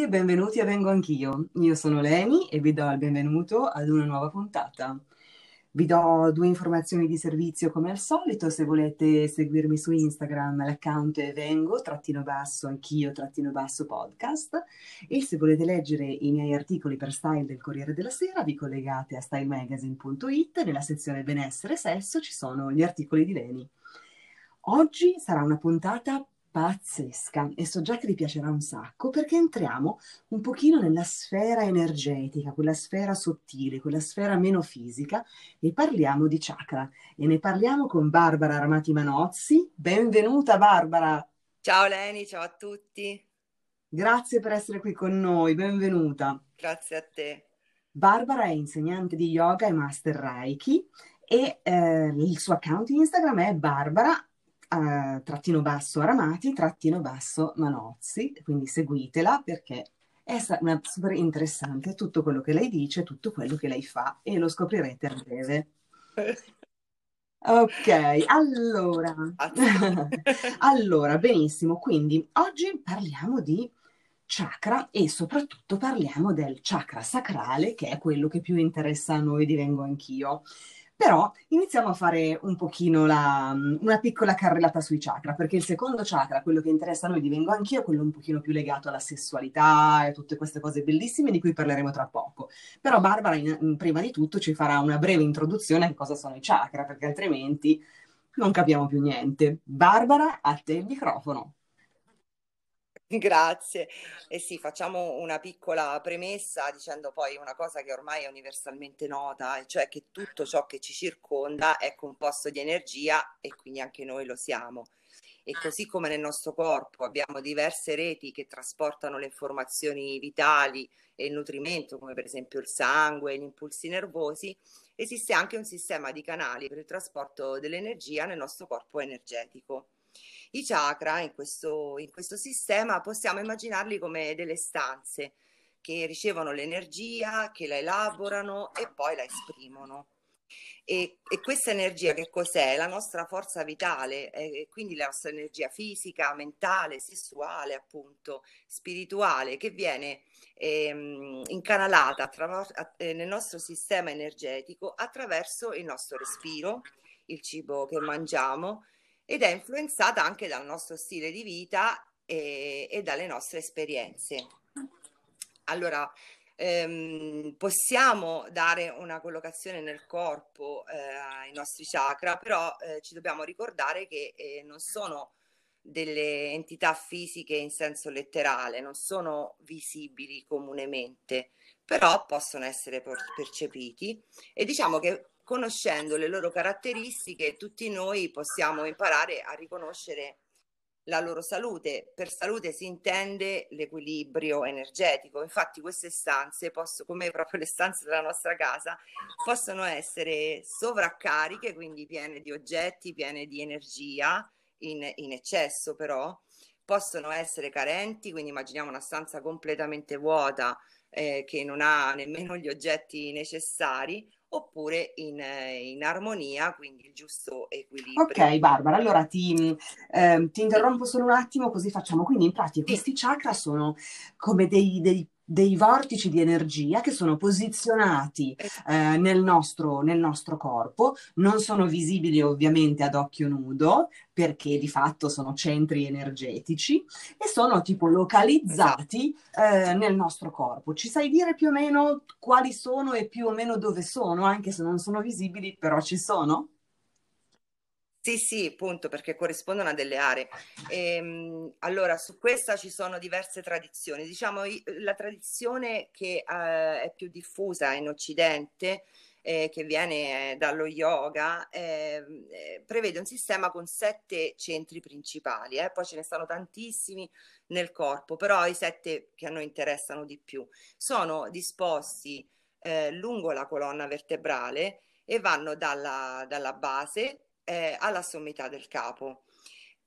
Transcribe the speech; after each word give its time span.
tutti 0.00 0.02
e 0.02 0.08
benvenuti 0.08 0.60
a 0.60 0.64
Vengo 0.64 0.88
Anch'io. 0.88 1.48
Io 1.56 1.74
sono 1.74 2.00
Leni 2.00 2.48
e 2.48 2.58
vi 2.58 2.72
do 2.72 2.90
il 2.90 2.96
benvenuto 2.96 3.66
ad 3.66 3.86
una 3.90 4.06
nuova 4.06 4.30
puntata. 4.30 4.98
Vi 5.72 5.84
do 5.84 6.30
due 6.32 6.46
informazioni 6.46 7.06
di 7.06 7.18
servizio 7.18 7.70
come 7.70 7.90
al 7.90 7.98
solito, 7.98 8.48
se 8.48 8.64
volete 8.64 9.28
seguirmi 9.28 9.76
su 9.76 9.92
Instagram 9.92 10.64
l'account 10.64 11.20
è 11.20 11.34
vengo, 11.34 11.82
trattino 11.82 12.22
basso, 12.22 12.66
anch'io, 12.66 13.12
trattino 13.12 13.50
basso 13.50 13.84
podcast 13.84 14.64
e 15.06 15.20
se 15.20 15.36
volete 15.36 15.66
leggere 15.66 16.06
i 16.06 16.30
miei 16.30 16.54
articoli 16.54 16.96
per 16.96 17.12
style 17.12 17.44
del 17.44 17.60
Corriere 17.60 17.92
della 17.92 18.10
Sera 18.10 18.42
vi 18.42 18.54
collegate 18.54 19.18
a 19.18 19.20
stylemagazine.it, 19.20 20.64
nella 20.64 20.80
sezione 20.80 21.24
benessere 21.24 21.74
e 21.74 21.76
sesso 21.76 22.20
ci 22.20 22.32
sono 22.32 22.72
gli 22.72 22.82
articoli 22.82 23.26
di 23.26 23.34
Leni. 23.34 23.68
Oggi 24.64 25.16
sarà 25.18 25.42
una 25.42 25.58
puntata 25.58 26.26
pazzesca 26.50 27.50
e 27.54 27.64
so 27.64 27.80
già 27.80 27.96
che 27.96 28.06
vi 28.06 28.14
piacerà 28.14 28.48
un 28.48 28.60
sacco 28.60 29.10
perché 29.10 29.36
entriamo 29.36 29.98
un 30.28 30.40
pochino 30.40 30.80
nella 30.80 31.04
sfera 31.04 31.62
energetica, 31.62 32.52
quella 32.52 32.74
sfera 32.74 33.14
sottile, 33.14 33.80
quella 33.80 34.00
sfera 34.00 34.36
meno 34.36 34.60
fisica 34.60 35.24
e 35.60 35.72
parliamo 35.72 36.26
di 36.26 36.38
chakra 36.40 36.88
e 37.16 37.26
ne 37.26 37.38
parliamo 37.38 37.86
con 37.86 38.10
Barbara 38.10 38.56
Armati 38.56 38.92
Manozzi. 38.92 39.70
Benvenuta 39.74 40.58
Barbara! 40.58 41.24
Ciao 41.60 41.86
Leni, 41.86 42.26
ciao 42.26 42.42
a 42.42 42.48
tutti! 42.48 43.24
Grazie 43.88 44.40
per 44.40 44.52
essere 44.52 44.80
qui 44.80 44.92
con 44.92 45.20
noi, 45.20 45.54
benvenuta! 45.54 46.42
Grazie 46.56 46.96
a 46.96 47.02
te! 47.02 47.48
Barbara 47.92 48.44
è 48.44 48.50
insegnante 48.50 49.14
di 49.14 49.30
yoga 49.30 49.66
e 49.66 49.72
master 49.72 50.16
Reiki 50.16 50.88
e 51.24 51.60
eh, 51.62 52.06
il 52.06 52.38
suo 52.38 52.54
account 52.54 52.88
Instagram 52.88 53.40
è 53.40 53.54
Barbara 53.54 54.29
uh, 54.70 55.22
trattino 55.22 55.60
basso 55.62 56.00
Aramati, 56.00 56.52
trattino 56.52 57.00
basso 57.00 57.52
Manozzi, 57.56 58.32
quindi 58.42 58.66
seguitela 58.66 59.42
perché 59.44 59.92
è 60.22 60.38
una 60.60 60.80
super 60.82 61.12
interessante 61.12 61.94
tutto 61.94 62.22
quello 62.22 62.40
che 62.40 62.52
lei 62.52 62.68
dice, 62.68 63.02
tutto 63.02 63.32
quello 63.32 63.56
che 63.56 63.68
lei 63.68 63.82
fa 63.82 64.20
e 64.22 64.38
lo 64.38 64.48
scoprirete 64.48 65.06
a 65.06 65.14
breve. 65.14 65.68
Ok, 67.42 67.88
allora, 68.26 69.14
allora, 70.58 71.18
benissimo, 71.18 71.78
quindi 71.78 72.28
oggi 72.34 72.78
parliamo 72.84 73.40
di 73.40 73.70
chakra 74.26 74.90
e 74.90 75.08
soprattutto 75.08 75.76
parliamo 75.78 76.32
del 76.34 76.60
chakra 76.62 77.02
sacrale 77.02 77.74
che 77.74 77.88
è 77.88 77.98
quello 77.98 78.28
che 78.28 78.40
più 78.40 78.56
interessa 78.56 79.14
a 79.14 79.20
noi, 79.20 79.46
divengo 79.46 79.82
anch'io. 79.82 80.42
Però 81.00 81.32
iniziamo 81.48 81.88
a 81.88 81.94
fare 81.94 82.38
un 82.42 82.56
pochino 82.56 83.06
la, 83.06 83.56
una 83.80 83.98
piccola 83.98 84.34
carrellata 84.34 84.82
sui 84.82 84.98
chakra, 84.98 85.32
perché 85.32 85.56
il 85.56 85.64
secondo 85.64 86.02
chakra, 86.04 86.42
quello 86.42 86.60
che 86.60 86.68
interessa 86.68 87.06
a 87.06 87.08
noi, 87.08 87.22
divengo 87.22 87.52
anch'io, 87.52 87.82
quello 87.82 88.02
un 88.02 88.10
pochino 88.10 88.42
più 88.42 88.52
legato 88.52 88.90
alla 88.90 88.98
sessualità 88.98 90.06
e 90.06 90.12
tutte 90.12 90.36
queste 90.36 90.60
cose 90.60 90.82
bellissime 90.82 91.30
di 91.30 91.40
cui 91.40 91.54
parleremo 91.54 91.90
tra 91.90 92.06
poco. 92.06 92.50
Però 92.82 93.00
Barbara, 93.00 93.34
in, 93.34 93.56
in, 93.62 93.76
prima 93.78 94.02
di 94.02 94.10
tutto, 94.10 94.38
ci 94.38 94.52
farà 94.52 94.78
una 94.80 94.98
breve 94.98 95.22
introduzione 95.22 95.86
a 95.86 95.94
cosa 95.94 96.14
sono 96.14 96.34
i 96.34 96.40
chakra, 96.42 96.84
perché 96.84 97.06
altrimenti 97.06 97.82
non 98.34 98.50
capiamo 98.50 98.86
più 98.86 99.00
niente. 99.00 99.60
Barbara, 99.62 100.40
a 100.42 100.54
te 100.62 100.74
il 100.74 100.84
microfono. 100.84 101.54
Grazie. 103.12 103.88
E 104.28 104.38
sì, 104.38 104.56
facciamo 104.58 105.14
una 105.18 105.40
piccola 105.40 106.00
premessa 106.00 106.70
dicendo 106.70 107.10
poi 107.10 107.36
una 107.36 107.56
cosa 107.56 107.82
che 107.82 107.92
ormai 107.92 108.22
è 108.22 108.28
universalmente 108.28 109.08
nota, 109.08 109.58
e 109.58 109.66
cioè 109.66 109.88
che 109.88 110.06
tutto 110.12 110.46
ciò 110.46 110.64
che 110.66 110.78
ci 110.78 110.92
circonda 110.92 111.76
è 111.78 111.96
composto 111.96 112.50
di 112.50 112.60
energia 112.60 113.36
e 113.40 113.52
quindi 113.56 113.80
anche 113.80 114.04
noi 114.04 114.26
lo 114.26 114.36
siamo. 114.36 114.86
E 115.42 115.56
così 115.60 115.86
come 115.86 116.08
nel 116.08 116.20
nostro 116.20 116.52
corpo 116.54 117.02
abbiamo 117.04 117.40
diverse 117.40 117.96
reti 117.96 118.30
che 118.30 118.46
trasportano 118.46 119.18
le 119.18 119.24
informazioni 119.26 120.18
vitali 120.20 120.88
e 121.16 121.26
il 121.26 121.32
nutrimento, 121.32 121.98
come 121.98 122.14
per 122.14 122.24
esempio 122.24 122.60
il 122.60 122.68
sangue, 122.68 123.36
gli 123.36 123.42
impulsi 123.42 123.88
nervosi, 123.88 124.56
esiste 124.94 125.32
anche 125.32 125.56
un 125.56 125.64
sistema 125.64 126.12
di 126.12 126.22
canali 126.22 126.68
per 126.68 126.78
il 126.78 126.84
trasporto 126.84 127.58
dell'energia 127.58 128.24
nel 128.26 128.38
nostro 128.38 128.68
corpo 128.68 129.00
energetico. 129.00 129.88
I 130.52 130.64
chakra 130.64 131.20
in 131.20 131.32
questo, 131.32 131.98
in 131.98 132.10
questo 132.10 132.36
sistema 132.36 133.00
possiamo 133.00 133.40
immaginarli 133.40 133.98
come 133.98 134.34
delle 134.34 134.56
stanze 134.56 135.34
che 135.80 136.06
ricevono 136.06 136.52
l'energia, 136.52 137.50
che 137.52 137.66
la 137.66 137.78
elaborano 137.78 138.74
e 138.74 138.90
poi 138.92 139.16
la 139.16 139.24
esprimono. 139.24 140.08
E, 140.84 141.18
e, 141.28 141.40
questa 141.40 141.70
energia 141.70 142.14
che 142.14 142.28
cos'è? 142.28 142.76
La 142.76 142.88
nostra 142.88 143.24
forza 143.24 143.62
vitale, 143.62 144.30
eh, 144.32 144.66
quindi 144.68 144.96
la 144.96 145.06
nostra 145.06 145.30
energia 145.30 145.68
fisica, 145.68 146.34
mentale, 146.34 146.98
sessuale, 146.98 147.74
appunto, 147.74 148.42
spirituale, 148.66 149.56
che 149.56 149.70
viene 149.70 150.22
ehm, 150.54 151.44
incanalata 151.46 152.24
attraver- 152.24 152.94
eh, 152.96 153.12
nel 153.12 153.28
nostro 153.28 153.58
sistema 153.58 154.10
energetico 154.10 154.92
attraverso 154.92 155.72
il 155.72 155.84
nostro 155.84 156.18
respiro, 156.18 156.80
il 157.26 157.40
cibo 157.40 157.86
che 157.86 158.00
mangiamo, 158.00 158.84
ed 159.30 159.42
è 159.42 159.46
influenzata 159.46 160.24
anche 160.24 160.48
dal 160.48 160.66
nostro 160.66 160.96
stile 160.96 161.30
di 161.30 161.44
vita 161.44 162.04
e, 162.26 162.88
e 162.90 163.00
dalle 163.04 163.28
nostre 163.28 163.60
esperienze. 163.60 164.44
Allora, 165.66 166.12
ehm, 166.56 167.54
possiamo 167.56 168.44
dare 168.50 168.88
una 168.88 169.20
collocazione 169.20 169.80
nel 169.82 170.04
corpo 170.04 170.84
eh, 170.88 170.98
ai 170.98 171.52
nostri 171.52 171.84
chakra, 171.84 172.38
però 172.38 172.74
eh, 172.80 173.00
ci 173.02 173.14
dobbiamo 173.14 173.44
ricordare 173.44 174.08
che 174.08 174.34
eh, 174.34 174.64
non 174.64 174.80
sono 174.80 175.34
delle 175.80 176.50
entità 176.50 176.92
fisiche 176.94 177.54
in 177.54 177.70
senso 177.70 178.10
letterale, 178.10 178.80
non 178.80 178.94
sono 178.94 179.54
visibili 179.60 180.44
comunemente, 180.44 181.52
però 181.84 182.26
possono 182.26 182.64
essere 182.64 183.00
percepiti 183.00 184.20
e 184.52 184.64
diciamo 184.64 184.98
che 184.98 185.26
conoscendo 185.50 186.16
le 186.16 186.28
loro 186.28 186.48
caratteristiche, 186.52 187.56
tutti 187.56 187.90
noi 187.90 188.30
possiamo 188.30 188.84
imparare 188.84 189.40
a 189.40 189.50
riconoscere 189.54 190.38
la 191.08 191.18
loro 191.18 191.42
salute. 191.42 192.12
Per 192.14 192.30
salute 192.30 192.70
si 192.70 192.86
intende 192.86 193.66
l'equilibrio 193.70 194.64
energetico. 194.64 195.42
Infatti 195.42 195.80
queste 195.80 196.08
stanze, 196.08 196.70
posso, 196.70 197.04
come 197.04 197.32
proprio 197.32 197.58
le 197.58 197.66
stanze 197.66 198.04
della 198.04 198.20
nostra 198.20 198.54
casa, 198.54 198.96
possono 199.44 199.82
essere 199.82 200.62
sovraccariche, 200.62 201.74
quindi 201.74 202.06
piene 202.06 202.38
di 202.38 202.52
oggetti, 202.52 203.12
piene 203.12 203.46
di 203.46 203.60
energia, 203.60 204.48
in, 204.82 205.02
in 205.16 205.32
eccesso 205.32 205.96
però, 205.96 206.40
possono 206.84 207.28
essere 207.32 207.70
carenti, 207.70 208.30
quindi 208.30 208.50
immaginiamo 208.50 208.88
una 208.88 209.00
stanza 209.00 209.40
completamente 209.40 210.14
vuota 210.14 210.78
eh, 211.08 211.42
che 211.44 211.64
non 211.64 211.80
ha 211.80 212.14
nemmeno 212.14 212.56
gli 212.56 212.68
oggetti 212.68 213.32
necessari, 213.32 214.32
oppure 214.50 215.12
in, 215.16 215.40
in, 215.80 216.02
armonia, 216.02 216.74
quindi 216.74 217.06
il 217.06 217.12
giusto 217.12 217.70
equilibrio. 217.70 218.24
Ok, 218.24 218.58
Barbara, 218.58 218.96
allora 218.96 219.24
ti, 219.24 219.76
eh, 220.10 220.48
ti 220.50 220.62
interrompo 220.62 221.04
solo 221.04 221.24
un 221.24 221.30
attimo 221.30 221.70
così 221.70 221.90
facciamo. 221.90 222.24
Quindi 222.24 222.46
in 222.46 222.52
pratica 222.52 222.86
questi 222.86 223.12
chakra 223.14 223.52
sono 223.52 223.94
come 224.36 224.66
dei, 224.66 225.00
dei 225.00 225.26
dei 225.52 225.74
vortici 225.74 226.28
di 226.28 226.40
energia 226.40 227.00
che 227.00 227.10
sono 227.10 227.36
posizionati 227.36 228.54
eh, 228.86 229.16
nel, 229.16 229.42
nostro, 229.42 230.00
nel, 230.00 230.20
nostro, 230.20 230.56
corpo, 230.56 231.16
non 231.34 231.58
sono 231.58 231.86
visibili 231.86 232.40
ovviamente 232.40 233.02
ad 233.02 233.16
occhio 233.16 233.48
nudo 233.48 234.10
perché 234.32 234.78
di 234.78 234.86
fatto 234.86 235.28
sono 235.28 235.52
centri 235.54 236.06
energetici 236.06 237.04
e 237.36 237.48
sono 237.48 237.82
tipo 237.82 238.06
localizzati 238.06 239.36
eh, 239.52 239.92
nel 239.94 240.14
nostro 240.14 240.52
corpo. 240.52 240.94
Ci 240.94 241.08
sai 241.08 241.28
dire 241.28 241.56
più 241.56 241.66
o 241.66 241.72
meno 241.72 242.22
quali 242.38 242.72
sono 242.72 243.14
e 243.14 243.26
più 243.26 243.46
o 243.46 243.50
meno 243.50 243.76
dove 243.76 244.02
sono, 244.02 244.44
anche 244.44 244.70
se 244.70 244.84
non 244.84 244.98
sono 244.98 245.20
visibili, 245.20 245.76
però 245.76 246.00
ci 246.00 246.16
sono? 246.16 246.68
Sì, 248.22 248.36
sì, 248.36 248.66
appunto, 248.66 249.08
perché 249.08 249.34
corrispondono 249.34 249.88
a 249.88 249.94
delle 249.94 250.18
aree. 250.18 250.48
Ehm, 250.90 251.72
allora, 251.78 252.18
su 252.18 252.38
questa 252.38 252.76
ci 252.76 252.90
sono 252.90 253.18
diverse 253.18 253.62
tradizioni. 253.62 254.24
Diciamo, 254.24 254.62
la 254.98 255.14
tradizione 255.14 256.08
che 256.12 256.44
eh, 256.46 257.02
è 257.02 257.12
più 257.16 257.28
diffusa 257.30 257.94
in 257.94 258.08
Occidente, 258.08 259.04
eh, 259.40 259.70
che 259.72 259.84
viene 259.84 260.54
dallo 260.58 260.84
yoga, 260.84 261.70
ehm, 261.70 262.46
eh, 262.50 262.82
prevede 262.86 263.18
un 263.18 263.24
sistema 263.24 263.70
con 263.70 263.86
sette 263.86 264.52
centri 264.54 265.00
principali. 265.00 265.78
Eh. 265.78 265.90
Poi 265.90 266.04
ce 266.04 266.16
ne 266.16 266.22
stanno 266.22 266.44
tantissimi 266.44 267.28
nel 267.68 267.90
corpo, 267.90 268.36
però 268.36 268.66
i 268.66 268.74
sette 268.74 269.30
che 269.34 269.46
a 269.46 269.50
noi 269.50 269.64
interessano 269.64 270.26
di 270.26 270.38
più 270.38 270.66
sono 270.96 271.48
disposti 271.48 272.46
eh, 272.82 273.10
lungo 273.12 273.52
la 273.52 273.66
colonna 273.66 274.06
vertebrale 274.06 275.00
e 275.24 275.38
vanno 275.40 275.74
dalla, 275.74 276.44
dalla 276.46 276.72
base 276.74 277.44
eh, 277.70 277.96
alla 278.00 278.22
sommità 278.22 278.66
del 278.66 278.88
capo. 278.88 279.44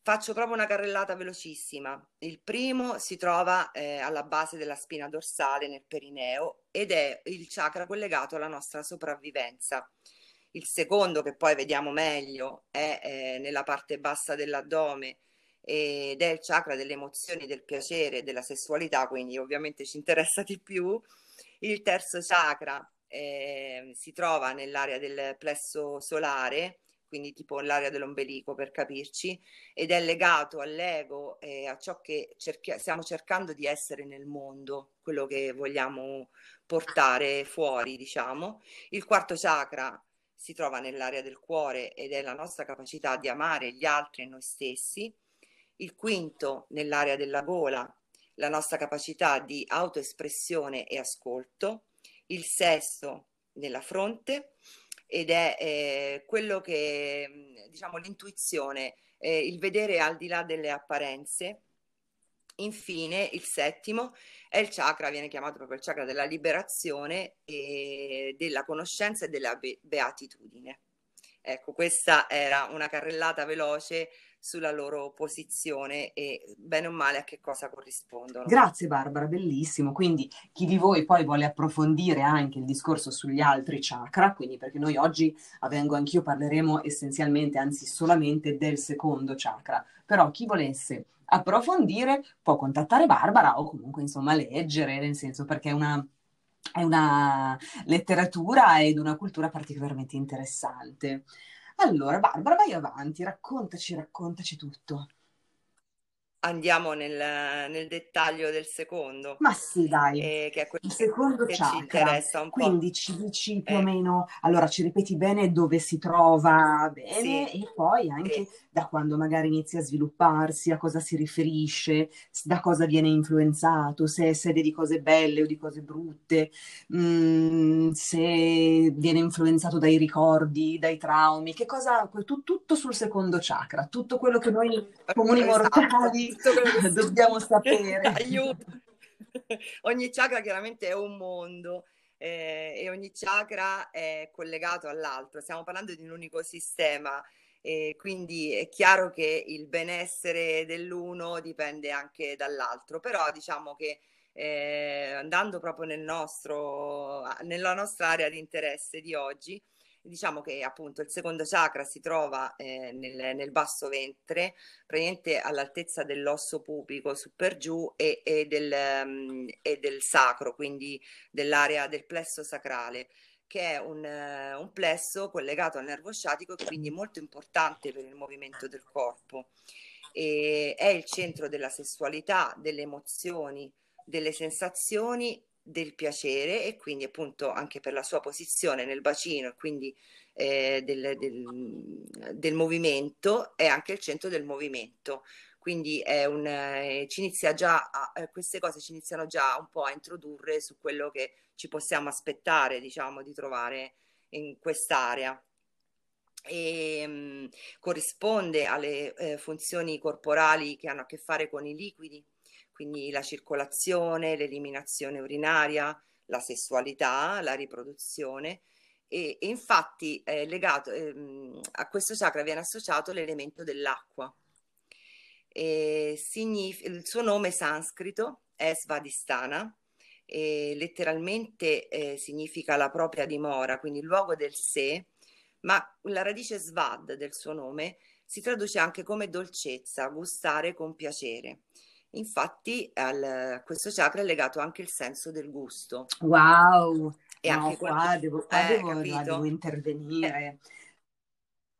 Faccio 0.02 0.34
proprio 0.34 0.56
una 0.56 0.66
carrellata 0.66 1.16
velocissima. 1.16 1.98
Il 2.18 2.42
primo 2.42 3.00
si 3.00 3.16
trova 3.16 3.72
eh, 3.72 4.00
alla 4.00 4.24
base 4.24 4.58
della 4.58 4.76
spina 4.76 5.08
dorsale 5.08 5.70
nel 5.70 5.86
perineo 5.88 6.64
ed 6.72 6.92
è 6.92 7.22
il 7.24 7.48
chakra 7.50 7.88
collegato 7.88 8.36
alla 8.36 8.50
nostra 8.50 8.84
sopravvivenza. 8.84 9.90
Il 10.52 10.66
secondo, 10.66 11.22
che 11.22 11.36
poi 11.36 11.56
vediamo 11.56 11.92
meglio, 11.92 12.66
è 12.70 13.00
eh, 13.02 13.38
nella 13.40 13.64
parte 13.64 13.98
bassa 13.98 14.36
dell'addome 14.36 15.20
ed 15.62 16.22
è 16.22 16.32
il 16.32 16.40
chakra 16.42 16.76
delle 16.76 16.94
emozioni, 16.94 17.48
del 17.48 17.64
piacere, 17.64 18.24
della 18.24 18.42
sessualità, 18.42 19.08
quindi 19.08 19.38
ovviamente 19.38 19.86
ci 19.86 19.96
interessa 19.96 20.44
di 20.44 20.60
più. 20.60 21.02
Il 21.60 21.82
terzo 21.82 22.20
chakra 22.20 22.86
eh, 23.08 23.94
si 23.96 24.12
trova 24.12 24.52
nell'area 24.52 24.98
del 24.98 25.38
plesso 25.38 26.02
solare, 26.02 26.80
quindi 27.14 27.32
tipo 27.34 27.60
l'area 27.60 27.92
dell'ombelico 27.92 28.56
per 28.56 28.72
capirci, 28.72 29.40
ed 29.76 29.92
è 29.92 30.02
legato 30.02 30.62
all'ego 30.62 31.40
e 31.40 31.68
a 31.68 31.78
ciò 31.78 32.02
che 32.02 32.34
cerchi- 32.38 32.74
stiamo 32.80 33.04
cercando 33.04 33.54
di 33.54 33.68
essere 33.68 34.04
nel 34.04 34.26
mondo, 34.26 34.94
quello 35.04 35.28
che 35.28 35.52
vogliamo 35.52 36.30
portare 36.66 37.46
fuori, 37.46 37.98
diciamo. 37.98 38.64
Il 38.90 39.06
quarto 39.06 39.36
chakra 39.38 40.04
si 40.34 40.56
trova 40.56 40.80
nell'area 40.80 41.22
del 41.22 41.38
cuore 41.38 41.94
ed 41.94 42.14
è 42.14 42.24
la 42.24 42.34
nostra 42.34 42.66
capacità 42.66 43.16
di 43.18 43.30
amare 43.30 43.74
gli 43.74 43.86
altri 43.86 44.24
e 44.24 44.26
noi 44.26 44.42
stessi. 44.42 45.14
Il 45.76 45.94
quinto 45.94 46.66
nell'area 46.70 47.16
della 47.16 47.44
gola, 47.44 47.96
la 48.36 48.50
nostra 48.50 48.78
capacità 48.78 49.38
di 49.38 49.64
autoespressione 49.68 50.88
e 50.88 50.98
ascolto, 50.98 51.84
il 52.28 52.44
sesto 52.44 53.28
nella 53.54 53.82
fronte 53.82 54.56
ed 55.14 55.30
è 55.30 55.56
eh, 55.60 56.24
quello 56.26 56.60
che, 56.60 57.68
diciamo, 57.70 57.98
l'intuizione, 57.98 58.96
eh, 59.20 59.46
il 59.46 59.60
vedere 59.60 60.00
al 60.00 60.18
di 60.18 60.28
là 60.28 60.42
delle 60.42 60.72
apparenze. 60.72 61.62
Infine, 62.56 63.30
il 63.34 63.44
settimo 63.44 64.16
è 64.50 64.58
il 64.58 64.70
chakra, 64.70 65.12
viene 65.12 65.28
chiamato 65.28 65.58
proprio 65.58 65.78
il 65.78 65.84
chakra 65.84 66.04
della 66.04 66.24
liberazione 66.24 67.36
della 67.46 68.64
conoscenza 68.66 69.26
e 69.26 69.30
della 69.30 69.56
be- 69.56 69.78
beatitudine. 69.84 70.80
Ecco, 71.42 71.74
questa 71.74 72.28
era 72.28 72.70
una 72.72 72.90
carrellata 72.90 73.46
veloce 73.46 74.10
sulla 74.44 74.74
loro 74.74 75.14
posizione 75.16 76.12
e 76.12 76.54
bene 76.58 76.88
o 76.88 76.92
male 76.92 77.20
a 77.20 77.24
che 77.24 77.40
cosa 77.40 77.70
corrispondono. 77.70 78.44
Grazie 78.46 78.88
Barbara, 78.88 79.26
bellissimo. 79.26 79.94
Quindi 79.94 80.30
chi 80.52 80.66
di 80.66 80.78
voi 80.78 81.06
poi 81.06 81.24
vuole 81.24 81.46
approfondire 81.46 82.22
anche 82.22 82.60
il 82.60 82.66
discorso 82.66 83.10
sugli 83.10 83.40
altri 83.40 83.78
chakra, 83.80 84.34
quindi 84.34 84.58
perché 84.58 84.80
noi 84.80 84.98
oggi 84.98 85.34
a 85.60 85.70
Vengo 85.70 85.96
Anch'io 85.96 86.24
parleremo 86.24 86.84
essenzialmente, 86.84 87.58
anzi 87.58 87.86
solamente 87.86 88.58
del 88.58 88.78
secondo 88.78 89.34
chakra, 89.38 89.84
però 90.06 90.30
chi 90.30 90.46
volesse 90.46 91.06
approfondire 91.24 92.22
può 92.42 92.58
contattare 92.58 93.06
Barbara 93.06 93.58
o 93.58 93.64
comunque 93.64 94.02
insomma 94.02 94.34
leggere, 94.34 95.00
nel 95.00 95.16
senso 95.16 95.46
perché 95.46 95.70
è 95.70 95.74
una 95.74 96.06
è 96.72 96.82
una 96.82 97.58
letteratura 97.86 98.82
ed 98.82 98.98
una 98.98 99.16
cultura 99.16 99.50
particolarmente 99.50 100.16
interessante. 100.16 101.24
Allora, 101.76 102.18
Barbara, 102.20 102.56
vai 102.56 102.74
avanti, 102.74 103.24
raccontaci, 103.24 103.94
raccontaci 103.94 104.56
tutto. 104.58 105.06
Andiamo 106.46 106.92
nel, 106.92 107.16
nel 107.72 107.88
dettaglio 107.88 108.52
del 108.52 108.66
secondo, 108.66 109.36
Ma 109.40 109.54
sì, 109.54 109.88
dai, 109.88 110.20
eh, 110.20 110.50
che 110.52 110.64
è 110.64 110.68
quello 110.68 110.86
il 110.86 110.92
secondo 110.92 111.46
che 111.46 111.54
ci 111.54 111.78
interessa 111.78 112.42
un 112.42 112.50
po'. 112.50 112.60
Quindi 112.60 112.92
ci 112.92 113.16
dici 113.16 113.62
più 113.62 113.78
o 113.78 113.80
Eh, 113.80 113.84
meno, 113.84 114.28
allora 114.42 114.68
ci 114.68 114.84
ripeti 114.84 115.16
bene 115.16 115.54
dove 115.54 115.80
si 115.80 115.98
trova 115.98 116.92
bene 116.94 117.48
sì, 117.48 117.62
e 117.62 117.72
poi 117.74 118.10
anche 118.10 118.34
sì. 118.34 118.48
da 118.70 118.88
quando 118.88 119.16
magari 119.16 119.48
inizia 119.48 119.80
a 119.80 119.84
svilupparsi, 119.84 120.72
a 120.72 120.78
cosa 120.78 121.00
si 121.00 121.16
riferisce, 121.16 122.10
da 122.44 122.60
cosa 122.60 122.86
viene 122.86 123.08
influenzato, 123.08 124.06
se 124.06 124.28
è 124.28 124.34
sede 124.34 124.62
di 124.62 124.72
cose 124.74 125.00
belle 125.02 125.44
o 125.44 125.46
di 125.46 125.58
cose 125.58 125.82
brutte, 125.82 126.52
mm, 126.96 127.92
se 127.92 128.92
viene 128.96 129.20
influenzato 129.20 129.78
dai 129.78 129.98
ricordi, 129.98 130.78
dai 130.80 130.98
traumi, 130.98 131.54
che 131.54 131.66
cosa, 131.66 132.10
tu- 132.26 132.44
tutto 132.44 132.76
sul 132.76 132.94
secondo 132.94 133.38
chakra, 133.40 133.86
tutto 133.88 134.18
quello 134.18 134.40
che 134.40 134.52
noi 134.52 134.88
comuni 135.14 135.44
mortali 135.44 136.33
si... 136.82 136.94
dobbiamo 136.94 137.40
sapere. 137.40 138.02
Aiuto! 138.18 138.66
Ogni 139.84 140.10
chakra 140.10 140.42
chiaramente 140.42 140.88
è 140.88 140.94
un 140.94 141.18
mondo 141.18 141.86
eh, 142.18 142.74
e 142.78 142.90
ogni 142.90 143.12
chakra 143.12 143.90
è 143.90 144.30
collegato 144.32 144.88
all'altro. 144.88 145.42
Stiamo 145.42 145.64
parlando 145.64 145.94
di 145.94 146.04
un 146.04 146.12
unico 146.12 146.44
sistema 146.44 147.24
e 147.62 147.96
quindi 147.98 148.54
è 148.54 148.70
chiaro 148.70 149.10
che 149.10 149.44
il 149.48 149.68
benessere 149.68 150.66
dell'uno 150.66 151.40
dipende 151.40 151.92
anche 151.92 152.36
dall'altro, 152.36 153.00
però 153.00 153.32
diciamo 153.32 153.76
che 153.76 154.00
eh, 154.34 155.14
andando 155.14 155.60
proprio 155.60 155.86
nel 155.86 156.02
nostro, 156.02 157.24
nella 157.44 157.74
nostra 157.74 158.10
area 158.10 158.30
di 158.30 158.40
interesse 158.40 159.02
di 159.02 159.14
oggi, 159.14 159.62
diciamo 160.04 160.42
che 160.42 160.62
appunto 160.64 161.02
il 161.02 161.10
secondo 161.10 161.44
chakra 161.46 161.86
si 161.86 162.00
trova 162.02 162.56
eh, 162.58 162.92
nel, 162.92 163.36
nel, 163.36 163.52
basso 163.52 163.88
ventre, 163.88 164.56
praticamente 164.86 165.40
all'altezza 165.40 166.04
dell'osso 166.04 166.62
pubico 166.62 167.16
su 167.16 167.32
per 167.36 167.58
giù 167.58 167.92
e, 167.96 168.22
e, 168.24 168.46
del, 168.46 168.72
um, 169.06 169.48
e 169.62 169.78
del 169.78 170.02
sacro, 170.02 170.54
quindi 170.56 171.02
dell'area 171.32 171.88
del 171.88 172.06
plesso 172.06 172.44
sacrale 172.44 173.10
che 173.48 173.74
è 173.74 173.78
un, 173.78 174.04
uh, 174.04 174.60
un, 174.60 174.72
plesso 174.74 175.30
collegato 175.30 175.78
al 175.78 175.86
nervo 175.86 176.12
sciatico 176.12 176.58
e 176.58 176.66
quindi 176.66 176.90
molto 176.90 177.20
importante 177.20 177.92
per 177.92 178.04
il 178.04 178.16
movimento 178.16 178.68
del 178.68 178.84
corpo. 178.84 179.50
E 180.12 180.74
è 180.76 180.88
il 180.88 181.04
centro 181.06 181.48
della 181.48 181.70
sessualità, 181.70 182.56
delle 182.58 182.82
emozioni, 182.82 183.72
delle 184.06 184.32
sensazioni 184.32 185.44
del 185.64 185.96
piacere 185.96 186.66
e 186.66 186.76
quindi 186.76 187.06
appunto 187.06 187.50
anche 187.50 187.80
per 187.80 187.94
la 187.94 188.04
sua 188.04 188.20
posizione 188.20 188.84
nel 188.86 189.02
bacino 189.02 189.48
e 189.48 189.56
quindi 189.56 189.96
eh, 190.34 190.84
del, 190.84 191.16
del, 191.18 192.36
del, 192.36 192.54
movimento 192.54 193.56
è 193.56 193.66
anche 193.66 193.94
il 193.94 194.00
centro 194.00 194.30
del 194.30 194.44
movimento. 194.44 195.24
Quindi 195.58 196.02
è 196.02 196.26
un, 196.26 196.46
eh, 196.46 197.06
ci 197.10 197.22
inizia 197.22 197.54
già 197.54 197.90
a, 197.90 198.12
eh, 198.16 198.30
queste 198.32 198.60
cose 198.60 198.82
ci 198.82 198.92
iniziano 198.92 199.26
già 199.26 199.56
un 199.58 199.70
po' 199.70 199.84
a 199.84 199.92
introdurre 199.92 200.60
su 200.60 200.78
quello 200.78 201.10
che 201.10 201.34
ci 201.56 201.70
possiamo 201.70 202.10
aspettare 202.10 202.82
diciamo 202.82 203.22
di 203.24 203.32
trovare 203.34 203.94
in 204.30 204.60
quest'area 204.60 205.42
e 206.44 207.08
mh, 207.08 207.50
corrisponde 207.80 208.66
alle 208.66 209.14
eh, 209.16 209.38
funzioni 209.38 209.98
corporali 210.00 210.76
che 210.76 210.90
hanno 210.90 211.02
a 211.02 211.06
che 211.06 211.18
fare 211.18 211.50
con 211.50 211.66
i 211.66 211.76
liquidi 211.76 212.24
quindi 212.74 213.12
la 213.12 213.22
circolazione, 213.22 214.36
l'eliminazione 214.36 215.20
urinaria, 215.20 215.98
la 216.26 216.40
sessualità, 216.40 217.40
la 217.42 217.54
riproduzione 217.54 218.64
e, 219.08 219.38
e 219.40 219.48
infatti 219.48 220.22
è 220.26 220.46
legato 220.46 220.92
ehm, 220.92 221.62
a 221.74 221.88
questo 221.88 222.16
chakra 222.16 222.42
viene 222.42 222.62
associato 222.62 223.14
l'elemento 223.14 223.64
dell'acqua. 223.64 224.34
Signif- 225.56 226.84
il 226.84 227.06
suo 227.08 227.22
nome 227.22 227.52
sanscrito 227.52 228.42
è 228.56 228.74
Svadhisthana 228.74 229.78
letteralmente 230.26 231.88
eh, 231.90 232.18
significa 232.18 232.76
la 232.76 232.90
propria 232.90 233.28
dimora, 233.28 233.80
quindi 233.80 234.00
il 234.00 234.06
luogo 234.06 234.36
del 234.36 234.56
sé, 234.56 235.06
ma 235.64 235.84
la 236.04 236.22
radice 236.22 236.58
svad 236.58 237.14
del 237.14 237.34
suo 237.34 237.54
nome 237.54 237.98
si 238.26 238.42
traduce 238.42 238.80
anche 238.80 239.04
come 239.04 239.30
dolcezza, 239.30 240.08
gustare 240.08 240.74
con 240.74 240.96
piacere. 240.96 241.60
Infatti 242.12 242.92
al, 242.94 243.64
questo 243.66 243.90
chakra 243.92 244.22
è 244.22 244.24
legato 244.24 244.60
anche 244.60 244.82
il 244.82 244.90
senso 244.90 245.32
del 245.32 245.50
gusto. 245.50 246.08
Wow! 246.22 247.14
E 247.42 247.52
no, 247.52 247.66
anche 247.66 247.78
qua, 247.78 247.90
quando... 247.90 248.20
devo, 248.20 248.46
qua 248.46 248.68
eh, 248.68 248.78
devo, 248.78 249.02
devo, 249.02 249.44
intervenire. 249.46 250.28
Eh, 250.28 250.58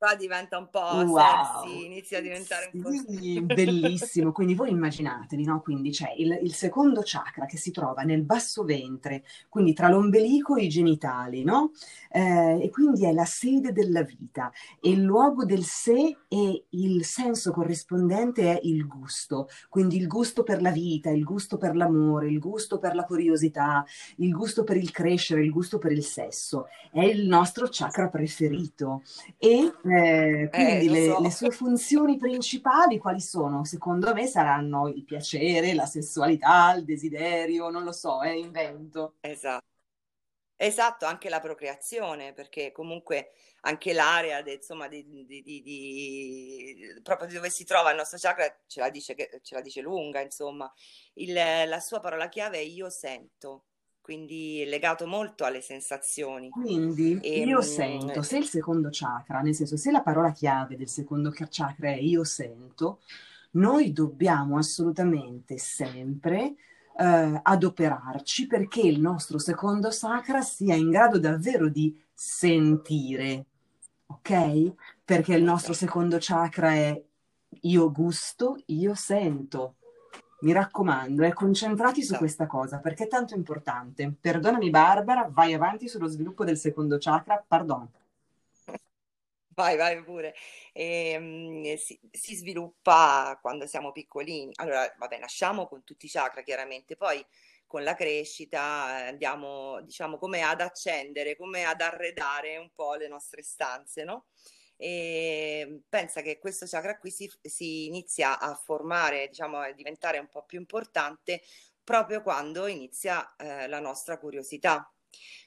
qua 0.04 0.16
diventa 0.16 0.58
un 0.58 0.68
po' 0.70 0.80
wow. 0.80 1.18
sexy, 1.64 1.86
inizia 1.86 2.18
a 2.18 2.22
diventare 2.22 2.70
sì, 2.74 3.38
un 3.38 3.46
po'... 3.48 3.54
bellissimo. 3.54 4.32
Quindi 4.34 4.54
voi 4.54 4.70
immaginatevi, 4.70 5.46
no? 5.46 5.62
Quindi 5.62 5.92
c'è 5.92 6.14
il, 6.18 6.40
il, 6.42 6.54
secondo 6.54 7.02
chakra 7.06 7.46
che 7.46 7.56
si 7.56 7.72
trova 7.72 8.02
nel 8.02 8.24
basso 8.24 8.66
ventre, 8.66 9.24
quindi 9.48 9.72
tra 9.72 9.88
l'ombelico 9.88 10.58
e 10.58 10.64
i 10.64 10.68
genitali, 10.68 11.46
no? 11.46 11.72
Eh, 12.12 12.64
e 12.64 12.70
quindi 12.70 13.06
è 13.06 13.14
la 13.14 13.24
sede 13.24 13.72
della 13.72 14.02
vita 14.02 14.52
e 14.82 14.90
il 14.90 15.02
luogo 15.02 15.46
del 15.46 15.64
sé 15.64 16.18
e 16.28 16.66
il 16.70 17.06
senso 17.06 17.52
corrispondente 17.52 18.52
è 18.52 18.60
il 18.64 18.86
gusto, 18.86 19.48
quindi 19.70 19.98
il 19.98 20.08
gusto 20.08 20.44
per 20.44 20.62
la 20.62 20.72
vita, 20.72 21.12
il 21.12 21.24
gusto 21.24 21.58
per 21.58 21.78
l'amore, 21.78 22.28
il 22.28 22.40
gusto 22.40 22.78
per 22.78 22.94
la 22.94 23.06
curiosità, 23.06 23.86
il 24.18 24.32
gusto 24.34 24.66
per 24.66 24.76
il 24.76 24.92
crescere, 24.92 25.44
il 25.44 25.52
gusto 25.52 25.78
per 25.78 25.94
il 25.94 26.04
sesso. 26.04 26.68
È 26.92 27.02
il 27.02 27.26
nostro 27.26 27.68
chakra 27.72 28.10
preferito 28.10 29.02
e 29.38 29.72
eh, 29.96 30.50
quindi 30.52 30.88
Eh, 30.88 30.90
le, 30.90 31.00
so. 31.04 31.20
le 31.20 31.32
sue 31.32 31.52
funzioni 31.52 32.18
principali 32.18 32.98
quali 32.98 33.20
sono? 33.20 33.64
Secondo 33.66 34.14
me 34.14 34.26
saranno 34.28 34.88
il 34.88 35.04
piacere, 35.04 35.74
la 35.74 35.86
sessualità, 35.86 36.74
il 36.76 36.86
desiderio, 36.86 37.70
non 37.70 37.84
lo 37.84 37.92
so, 37.92 38.22
è 38.22 38.30
invento. 38.32 39.16
Esatto. 39.22 39.66
Esatto, 40.56 41.06
anche 41.06 41.30
la 41.30 41.40
procreazione, 41.42 42.34
perché 42.34 42.72
comunque 42.72 43.32
anche 43.62 43.94
l'area 43.94 44.42
de- 44.42 44.54
insomma, 44.56 44.88
di, 44.88 45.04
di- 45.26 45.42
di- 45.44 47.00
proprio 47.04 47.28
di 47.28 47.34
dove 47.36 47.50
si 47.50 47.66
trova 47.66 47.90
il 47.92 47.98
nostro 47.98 48.18
chakra 48.20 48.46
ce 48.68 48.80
la 48.80 48.90
dice, 48.90 49.16
che- 49.16 49.40
ce 49.44 49.56
la 49.56 49.62
dice 49.62 49.82
lunga, 49.82 50.22
insomma. 50.22 50.72
Il- 51.16 51.34
la 51.34 51.80
sua 51.82 52.00
parola 52.00 52.30
chiave 52.30 52.58
è 52.60 52.62
io 52.62 52.90
sento, 52.90 53.66
quindi 54.04 54.62
è 54.62 54.66
legato 54.66 55.08
molto 55.08 55.46
alle 55.46 55.62
sensazioni. 55.62 56.50
Quindi 56.50 57.22
E, 57.22 57.46
io 57.46 57.60
mm, 57.60 57.62
sento, 57.62 58.22
se 58.22 58.38
il 58.38 58.44
secondo 58.44 58.90
chakra, 58.92 59.40
nel 59.40 59.56
senso 59.56 59.78
se 59.78 59.92
la 59.92 60.02
parola 60.02 60.34
chiave 60.34 60.76
del 60.76 60.90
secondo 60.90 61.32
chakra 61.34 61.88
è 61.88 61.96
io 61.96 62.26
sento, 62.26 63.00
noi 63.52 63.94
dobbiamo 63.94 64.58
assolutamente 64.58 65.58
sempre 65.58 66.56
eh, 66.98 67.40
adoperarci 67.42 68.46
perché 68.46 68.82
il 68.82 69.00
nostro 69.00 69.38
secondo 69.38 69.90
sacra 69.90 70.42
sia 70.42 70.76
in 70.76 70.90
grado 70.90 71.18
davvero 71.18 71.70
di 71.70 71.98
sentire, 72.14 73.46
ok? 74.08 74.74
Perché 75.06 75.34
il 75.36 75.44
nostro 75.44 75.72
secondo 75.72 76.18
chakra 76.20 76.74
è 76.74 77.02
io 77.62 77.90
gusto, 77.90 78.62
io 78.66 78.96
sento. 78.96 79.76
Mi 80.44 80.52
raccomando, 80.52 81.24
eh, 81.24 81.32
concentrati 81.32 82.04
su 82.04 82.16
questa 82.16 82.48
cosa 82.48 82.80
perché 82.80 83.06
è 83.06 83.08
tanto 83.08 83.34
importante. 83.34 84.14
Perdonami 84.20 84.70
Barbara, 84.70 85.26
vai 85.30 85.54
avanti 85.54 85.88
sullo 85.88 86.08
sviluppo 86.08 86.44
del 86.44 86.58
secondo 86.58 86.98
chakra, 87.00 87.42
pardon. 87.48 87.90
Vai, 89.56 89.78
vai 89.78 90.04
pure. 90.04 90.34
E, 90.74 91.78
si, 91.80 91.98
si, 92.12 92.36
sviluppa 92.36 93.38
quando 93.42 93.68
siamo 93.68 93.92
piccolini. 93.92 94.52
Allora, 94.56 94.92
vabbè, 94.98 95.20
nasciamo 95.20 95.68
con 95.68 95.84
tutti 95.84 96.08
i 96.08 96.10
chakra, 96.10 96.42
chiaramente, 96.42 96.98
poi 96.98 97.26
con 97.66 97.84
la 97.84 97.96
crescita 97.96 98.62
andiamo, 99.08 99.80
diciamo, 99.82 100.18
come 100.18 100.42
ad 100.42 100.60
accendere, 100.60 101.38
come 101.38 101.64
ad 101.64 101.82
arredare 101.82 102.58
un 102.58 102.70
po' 102.74 102.96
le 102.96 103.08
nostre 103.08 103.44
stanze, 103.44 104.04
no? 104.04 104.26
E 104.84 105.84
pensa 105.88 106.22
che 106.22 106.40
questo 106.40 106.66
chakra 106.66 106.98
qui 106.98 107.10
si, 107.10 107.32
si 107.42 107.86
inizia 107.86 108.38
a 108.38 108.54
formare, 108.54 109.30
diciamo, 109.30 109.60
a 109.60 109.72
diventare 109.72 110.18
un 110.18 110.28
po' 110.28 110.44
più 110.44 110.60
importante 110.60 111.42
proprio 111.82 112.22
quando 112.22 112.68
inizia 112.68 113.34
eh, 113.38 113.70
la 113.70 113.80
nostra 113.80 114.18
curiosità. 114.18 114.92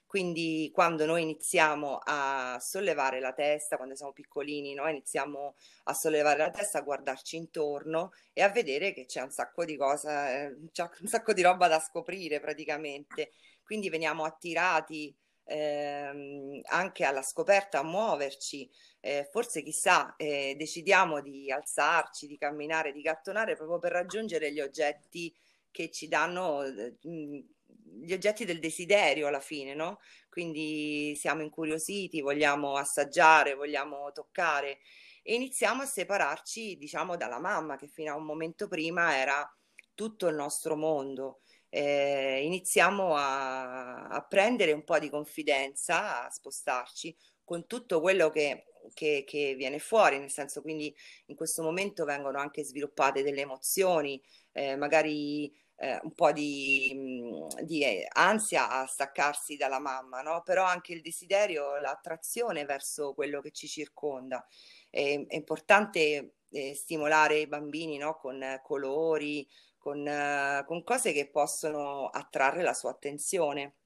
Quindi 0.07 0.71
quando 0.73 1.05
noi 1.05 1.21
iniziamo 1.21 1.99
a 2.03 2.57
sollevare 2.61 3.21
la 3.21 3.35
testa, 3.35 3.77
quando 3.77 3.95
siamo 3.95 4.15
piccolini, 4.15 4.73
no? 4.73 4.89
iniziamo 4.89 5.55
a 5.85 5.93
sollevare 5.93 6.39
la 6.39 6.51
testa, 6.51 6.79
a 6.79 6.83
guardarci 6.83 7.37
intorno 7.37 8.13
e 8.33 8.41
a 8.41 8.49
vedere 8.49 8.95
che 8.95 9.05
c'è 9.05 9.21
un 9.21 9.31
sacco 9.31 9.67
di 9.67 9.77
cose, 9.77 10.09
eh, 10.09 10.71
c'è 10.73 10.89
un 11.01 11.09
sacco 11.09 11.35
di 11.35 11.43
roba 11.43 11.69
da 11.69 11.79
scoprire 11.79 12.41
praticamente. 12.41 13.33
Quindi 13.63 13.91
veniamo 13.91 14.25
attirati 14.25 15.15
ehm, 15.47 16.61
anche 16.65 17.05
alla 17.05 17.23
scoperta, 17.23 17.79
a 17.81 17.83
muoverci. 17.85 18.71
Eh, 19.01 19.29
forse 19.31 19.63
chissà, 19.63 20.15
eh, 20.17 20.55
decidiamo 20.59 21.21
di 21.23 21.51
alzarci, 21.51 22.27
di 22.27 22.37
camminare, 22.39 22.93
di 22.93 23.03
gattonare 23.03 23.57
proprio 23.57 23.79
per 23.79 23.93
raggiungere 23.93 24.53
gli 24.53 24.61
oggetti 24.61 25.35
che 25.71 25.91
ci 25.91 26.09
danno 26.09 26.63
eh, 26.65 26.97
gli 27.03 28.13
oggetti 28.13 28.45
del 28.45 28.59
desiderio 28.61 29.27
alla 29.29 29.41
fine, 29.41 29.75
no? 29.75 30.01
Quindi 30.29 31.15
siamo 31.17 31.43
incuriositi, 31.43 32.21
vogliamo 32.21 32.77
assaggiare, 32.77 33.55
vogliamo 33.55 34.13
toccare 34.13 34.79
e 35.23 35.35
iniziamo 35.35 35.83
a 35.83 35.87
separarci, 35.87 36.77
diciamo, 36.77 37.17
dalla 37.17 37.41
mamma 37.41 37.77
che 37.77 37.89
fino 37.89 38.13
a 38.13 38.17
un 38.17 38.25
momento 38.25 38.69
prima 38.69 39.17
era 39.17 39.49
tutto 39.95 40.29
il 40.29 40.35
nostro 40.37 40.77
mondo. 40.77 41.41
Eh, 41.69 42.43
iniziamo 42.45 43.15
a, 43.17 44.09
a, 44.09 44.23
prendere 44.23 44.73
un 44.73 44.85
po' 44.85 44.99
di 44.99 45.11
confidenza, 45.11 46.27
a 46.27 46.31
spostarci 46.31 47.17
con 47.45 47.67
tutto 47.67 48.01
quello 48.01 48.31
che, 48.31 48.67
che, 48.95 49.25
che 49.27 49.55
viene 49.57 49.79
fuori, 49.79 50.19
nel 50.19 50.31
senso 50.31 50.63
quindi 50.63 50.95
in 51.27 51.37
questo 51.37 51.63
momento 51.63 52.05
vengono 52.05 52.39
anche 52.39 52.65
sviluppate 52.65 53.23
delle 53.23 53.43
emozioni, 53.43 54.23
eh, 54.53 54.77
magari 54.77 55.53
eh, 55.77 55.99
un 56.03 56.15
po' 56.15 56.33
di, 56.33 56.91
mm, 56.95 57.65
di, 57.65 57.83
eh, 57.83 58.09
ansia 58.13 58.71
a 58.71 58.87
staccarsi 58.87 59.57
dalla 59.57 59.79
mamma, 59.79 60.23
no? 60.23 60.43
però 60.43 60.65
anche 60.65 60.93
il 60.93 61.03
desiderio, 61.03 61.79
l'attrazione 61.79 62.65
verso 62.65 63.15
quello 63.15 63.41
che 63.41 63.51
ci 63.51 63.69
circonda. 63.69 64.47
È, 64.91 65.25
è 65.27 65.35
importante 65.35 66.37
eh, 66.51 66.75
stimolare 66.75 67.39
i 67.39 67.47
bambini 67.47 67.99
no? 67.99 68.17
con 68.17 68.61
colori, 68.63 69.47
con, 69.87 70.01
uh, 70.01 70.65
con, 70.65 70.83
cose 70.83 71.13
che 71.13 71.29
possono 71.29 72.09
attrarre 72.09 72.63
la 72.63 72.75
sua 72.75 72.91
attenzione. 72.91 73.77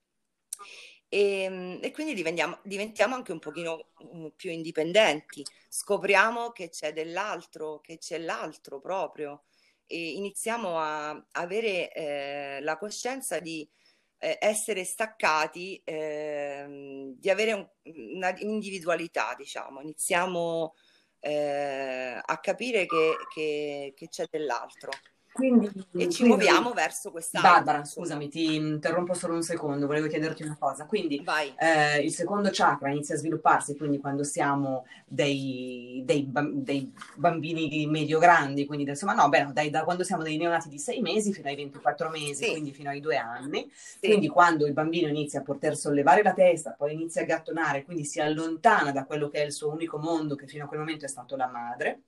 E, 1.08 1.46
mm, 1.50 1.78
e 1.82 1.90
quindi 1.90 2.14
diventiamo, 2.14 2.58
diventiamo, 2.62 3.14
anche 3.14 3.32
un 3.32 3.38
pochino 3.38 3.90
mm, 4.02 4.28
più 4.34 4.50
indipendenti, 4.50 5.44
scopriamo 5.68 6.52
che 6.52 6.70
c'è 6.70 6.94
dell'altro, 6.94 7.80
che 7.80 7.98
c'è 7.98 8.16
l'altro 8.18 8.80
proprio 8.80 9.44
e 9.86 10.12
iniziamo 10.12 10.78
a 10.78 11.10
avere 11.32 11.92
eh, 11.92 12.60
la 12.62 12.78
coscienza 12.78 13.38
di 13.40 13.68
eh, 14.18 14.38
essere 14.40 14.84
staccati, 14.84 15.82
eh, 15.84 17.12
di 17.14 17.28
avere 17.28 17.52
un, 17.52 17.68
una 18.14 18.34
individualità, 18.38 19.34
diciamo, 19.36 19.80
iniziamo 19.82 20.74
eh, 21.20 22.20
a 22.24 22.38
capire 22.40 22.86
che, 22.86 23.16
che, 23.34 23.92
che 23.94 24.08
c'è 24.08 24.26
dell'altro. 24.30 24.90
Quindi, 25.40 25.70
e 25.92 26.10
ci 26.10 26.24
quindi, 26.24 26.44
muoviamo 26.44 26.72
verso 26.72 27.10
questa. 27.10 27.40
Barbara, 27.40 27.82
scusami, 27.84 28.28
ti 28.28 28.56
interrompo 28.56 29.14
solo 29.14 29.32
un 29.32 29.42
secondo, 29.42 29.86
volevo 29.86 30.06
chiederti 30.06 30.42
una 30.42 30.56
cosa. 30.58 30.84
Quindi 30.84 31.24
eh, 31.56 32.00
il 32.00 32.12
secondo 32.12 32.50
chakra 32.52 32.90
inizia 32.90 33.14
a 33.14 33.18
svilupparsi 33.18 33.76
quindi 33.76 33.98
quando 33.98 34.22
siamo 34.22 34.86
dei, 35.06 36.02
dei, 36.04 36.30
dei 36.52 36.92
bambini 37.14 37.86
medio-grandi, 37.86 38.66
quindi 38.66 38.88
insomma 38.88 39.14
no, 39.14 39.30
beh, 39.30 39.48
dai, 39.52 39.70
da 39.70 39.82
quando 39.84 40.04
siamo 40.04 40.22
dei 40.22 40.36
neonati 40.36 40.68
di 40.68 40.78
sei 40.78 41.00
mesi 41.00 41.32
fino 41.32 41.48
ai 41.48 41.56
24 41.56 42.10
mesi, 42.10 42.44
sì. 42.44 42.50
quindi 42.50 42.72
fino 42.72 42.90
ai 42.90 43.00
due 43.00 43.16
anni. 43.16 43.70
Sì. 43.72 44.08
Quindi 44.08 44.28
quando 44.28 44.66
il 44.66 44.74
bambino 44.74 45.08
inizia 45.08 45.40
a 45.40 45.42
poter 45.42 45.74
sollevare 45.74 46.22
la 46.22 46.34
testa, 46.34 46.74
poi 46.76 46.92
inizia 46.92 47.22
a 47.22 47.24
gattonare, 47.24 47.84
quindi 47.84 48.04
si 48.04 48.20
allontana 48.20 48.92
da 48.92 49.04
quello 49.06 49.30
che 49.30 49.42
è 49.42 49.46
il 49.46 49.52
suo 49.52 49.72
unico 49.72 49.98
mondo, 49.98 50.34
che 50.34 50.46
fino 50.46 50.64
a 50.64 50.66
quel 50.68 50.80
momento 50.80 51.06
è 51.06 51.08
stato 51.08 51.34
la 51.36 51.46
madre 51.46 52.02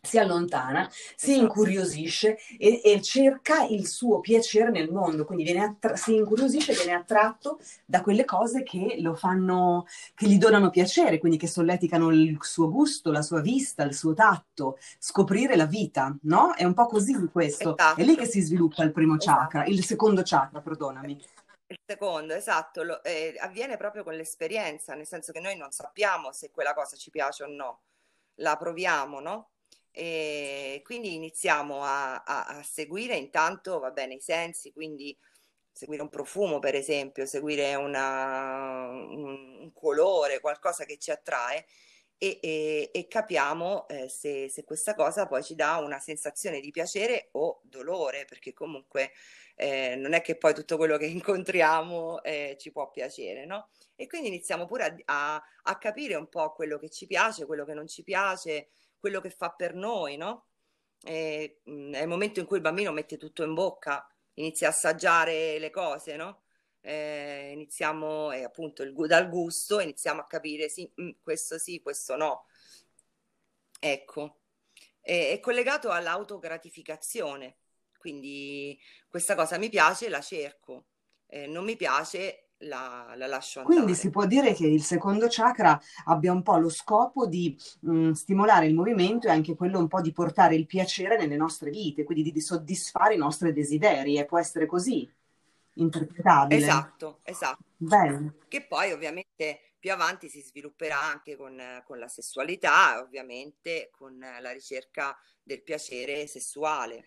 si 0.00 0.18
allontana, 0.18 0.88
si 0.90 1.30
esatto. 1.30 1.44
incuriosisce 1.44 2.38
e, 2.58 2.80
e, 2.84 3.00
cerca 3.02 3.64
il 3.64 3.86
suo 3.86 4.20
piacere 4.20 4.70
nel 4.70 4.90
mondo, 4.90 5.24
quindi 5.24 5.50
attra- 5.56 5.96
si 5.96 6.14
incuriosisce 6.14 6.72
e 6.72 6.76
viene 6.76 6.94
attratto 6.94 7.58
da 7.84 8.00
quelle 8.00 8.24
cose 8.24 8.62
che 8.62 8.96
lo 8.98 9.14
fanno, 9.14 9.86
che 10.14 10.26
gli 10.26 10.38
donano 10.38 10.70
piacere, 10.70 11.18
quindi 11.18 11.38
che 11.38 11.46
solleticano 11.46 12.10
il 12.10 12.38
suo 12.40 12.70
gusto, 12.70 13.10
la 13.10 13.22
sua 13.22 13.40
vista, 13.40 13.82
il 13.82 13.94
suo 13.94 14.14
tatto, 14.14 14.78
scoprire 14.98 15.56
la 15.56 15.66
vita, 15.66 16.16
no? 16.22 16.54
È 16.54 16.64
un 16.64 16.74
po' 16.74 16.86
così 16.86 17.12
questo. 17.30 17.76
Esatto. 17.76 18.00
È 18.00 18.04
lì 18.04 18.16
che 18.16 18.26
si 18.26 18.40
sviluppa 18.40 18.82
il 18.82 18.92
primo 18.92 19.16
esatto. 19.16 19.40
chakra, 19.40 19.64
il 19.66 19.84
secondo 19.84 20.22
chakra, 20.24 20.60
perdonami. 20.60 21.20
Il 21.66 21.78
secondo, 21.86 22.34
esatto, 22.34 22.82
lo, 22.82 23.02
eh, 23.02 23.34
avviene 23.38 23.78
proprio 23.78 24.04
con 24.04 24.14
l'esperienza, 24.14 24.94
nel 24.94 25.06
senso 25.06 25.32
che 25.32 25.40
noi 25.40 25.56
non 25.56 25.70
sappiamo 25.70 26.30
se 26.32 26.50
quella 26.50 26.74
cosa 26.74 26.96
ci 26.96 27.08
piace 27.10 27.44
o 27.44 27.46
no, 27.46 27.80
la 28.36 28.56
proviamo, 28.56 29.20
no? 29.20 29.51
E 29.94 30.80
quindi 30.84 31.14
iniziamo 31.14 31.82
a, 31.82 32.22
a, 32.22 32.46
a 32.46 32.62
seguire 32.62 33.14
intanto, 33.16 33.78
va 33.78 33.90
bene, 33.90 34.14
i 34.14 34.20
sensi, 34.20 34.72
quindi 34.72 35.16
seguire 35.70 36.02
un 36.02 36.08
profumo, 36.08 36.58
per 36.58 36.74
esempio, 36.74 37.26
seguire 37.26 37.74
una, 37.74 38.88
un, 38.88 39.58
un, 39.60 39.72
colore, 39.72 40.40
qualcosa 40.40 40.84
che 40.84 40.98
ci 40.98 41.10
attrae 41.10 41.66
e, 42.18 42.38
e, 42.40 42.90
e 42.92 43.08
capiamo 43.08 43.88
eh, 43.88 44.08
se, 44.08 44.48
se, 44.48 44.64
questa 44.64 44.94
cosa 44.94 45.26
poi 45.26 45.42
ci 45.42 45.54
dà 45.54 45.78
una 45.78 45.98
sensazione 45.98 46.60
di 46.60 46.70
piacere 46.70 47.28
o 47.32 47.60
dolore, 47.64 48.24
perché 48.26 48.52
comunque 48.52 49.12
eh, 49.56 49.96
non 49.96 50.12
è 50.12 50.20
che 50.20 50.36
poi 50.36 50.54
tutto 50.54 50.76
quello 50.76 50.96
che 50.96 51.06
incontriamo 51.06 52.22
eh, 52.22 52.56
ci 52.58 52.70
può 52.70 52.90
piacere, 52.90 53.44
no? 53.44 53.70
E 53.96 54.06
quindi 54.06 54.28
iniziamo 54.28 54.66
pure 54.66 55.02
a, 55.06 55.34
a, 55.34 55.42
a 55.64 55.78
capire 55.78 56.14
un 56.14 56.28
po' 56.28 56.52
quello 56.52 56.78
che 56.78 56.88
ci 56.90 57.06
piace, 57.06 57.46
quello 57.46 57.64
che 57.64 57.74
non 57.74 57.86
ci 57.86 58.02
piace 58.02 58.70
quello 59.02 59.20
che 59.20 59.30
fa 59.30 59.50
per 59.50 59.74
noi, 59.74 60.16
no? 60.16 60.46
E, 61.02 61.60
mh, 61.64 61.94
è 61.94 62.02
il 62.02 62.06
momento 62.08 62.38
in 62.38 62.46
cui 62.46 62.58
il 62.58 62.62
bambino 62.62 62.92
mette 62.92 63.16
tutto 63.16 63.42
in 63.42 63.52
bocca, 63.52 64.06
inizia 64.34 64.68
a 64.68 64.70
assaggiare 64.70 65.58
le 65.58 65.70
cose, 65.70 66.14
no? 66.14 66.44
Eh, 66.80 67.50
iniziamo 67.52 68.30
eh, 68.30 68.44
appunto 68.44 68.84
il, 68.84 68.92
dal 68.94 69.28
gusto, 69.28 69.80
iniziamo 69.80 70.20
a 70.20 70.26
capire 70.28 70.68
sì, 70.68 70.88
mh, 70.94 71.10
questo 71.20 71.58
sì, 71.58 71.80
questo 71.82 72.14
no. 72.14 72.46
Ecco, 73.80 74.42
è, 75.00 75.32
è 75.32 75.40
collegato 75.40 75.90
all'autogratificazione, 75.90 77.56
quindi 77.98 78.78
questa 79.08 79.34
cosa 79.34 79.58
mi 79.58 79.68
piace, 79.68 80.08
la 80.08 80.20
cerco, 80.20 80.86
eh, 81.26 81.48
non 81.48 81.64
mi 81.64 81.74
piace, 81.74 82.41
la, 82.62 83.12
la 83.16 83.26
lascio 83.26 83.60
andare. 83.60 83.76
Quindi 83.76 83.94
si 83.94 84.10
può 84.10 84.26
dire 84.26 84.52
che 84.54 84.66
il 84.66 84.82
secondo 84.82 85.26
chakra 85.28 85.80
abbia 86.06 86.32
un 86.32 86.42
po' 86.42 86.56
lo 86.56 86.68
scopo 86.68 87.26
di 87.26 87.56
mh, 87.80 87.92
mm, 87.92 88.10
stimolare 88.12 88.66
il 88.66 88.74
movimento 88.74 89.28
e 89.28 89.30
anche 89.30 89.54
quello 89.54 89.78
un 89.78 89.88
po' 89.88 90.00
di 90.00 90.12
portare 90.12 90.54
il 90.54 90.66
piacere 90.66 91.16
nelle 91.16 91.36
nostre 91.36 91.70
vite, 91.70 92.04
quindi 92.04 92.24
di, 92.24 92.32
di 92.32 92.40
soddisfare 92.40 93.14
i 93.14 93.18
nostri 93.18 93.52
desideri 93.52 94.18
e 94.18 94.24
può 94.24 94.38
essere 94.38 94.66
così 94.66 95.10
interpretabile. 95.74 96.60
Esatto, 96.60 97.20
esatto. 97.22 97.62
Bello. 97.76 98.34
Che 98.48 98.66
poi 98.66 98.92
ovviamente 98.92 99.72
più 99.78 99.92
avanti 99.92 100.28
si 100.28 100.40
svilupperà 100.40 101.00
anche 101.00 101.36
con, 101.36 101.60
con 101.84 101.98
la 101.98 102.08
sessualità, 102.08 103.00
ovviamente 103.00 103.90
con 103.90 104.16
la 104.18 104.52
ricerca 104.52 105.16
del 105.42 105.62
piacere 105.62 106.26
sessuale. 106.26 107.04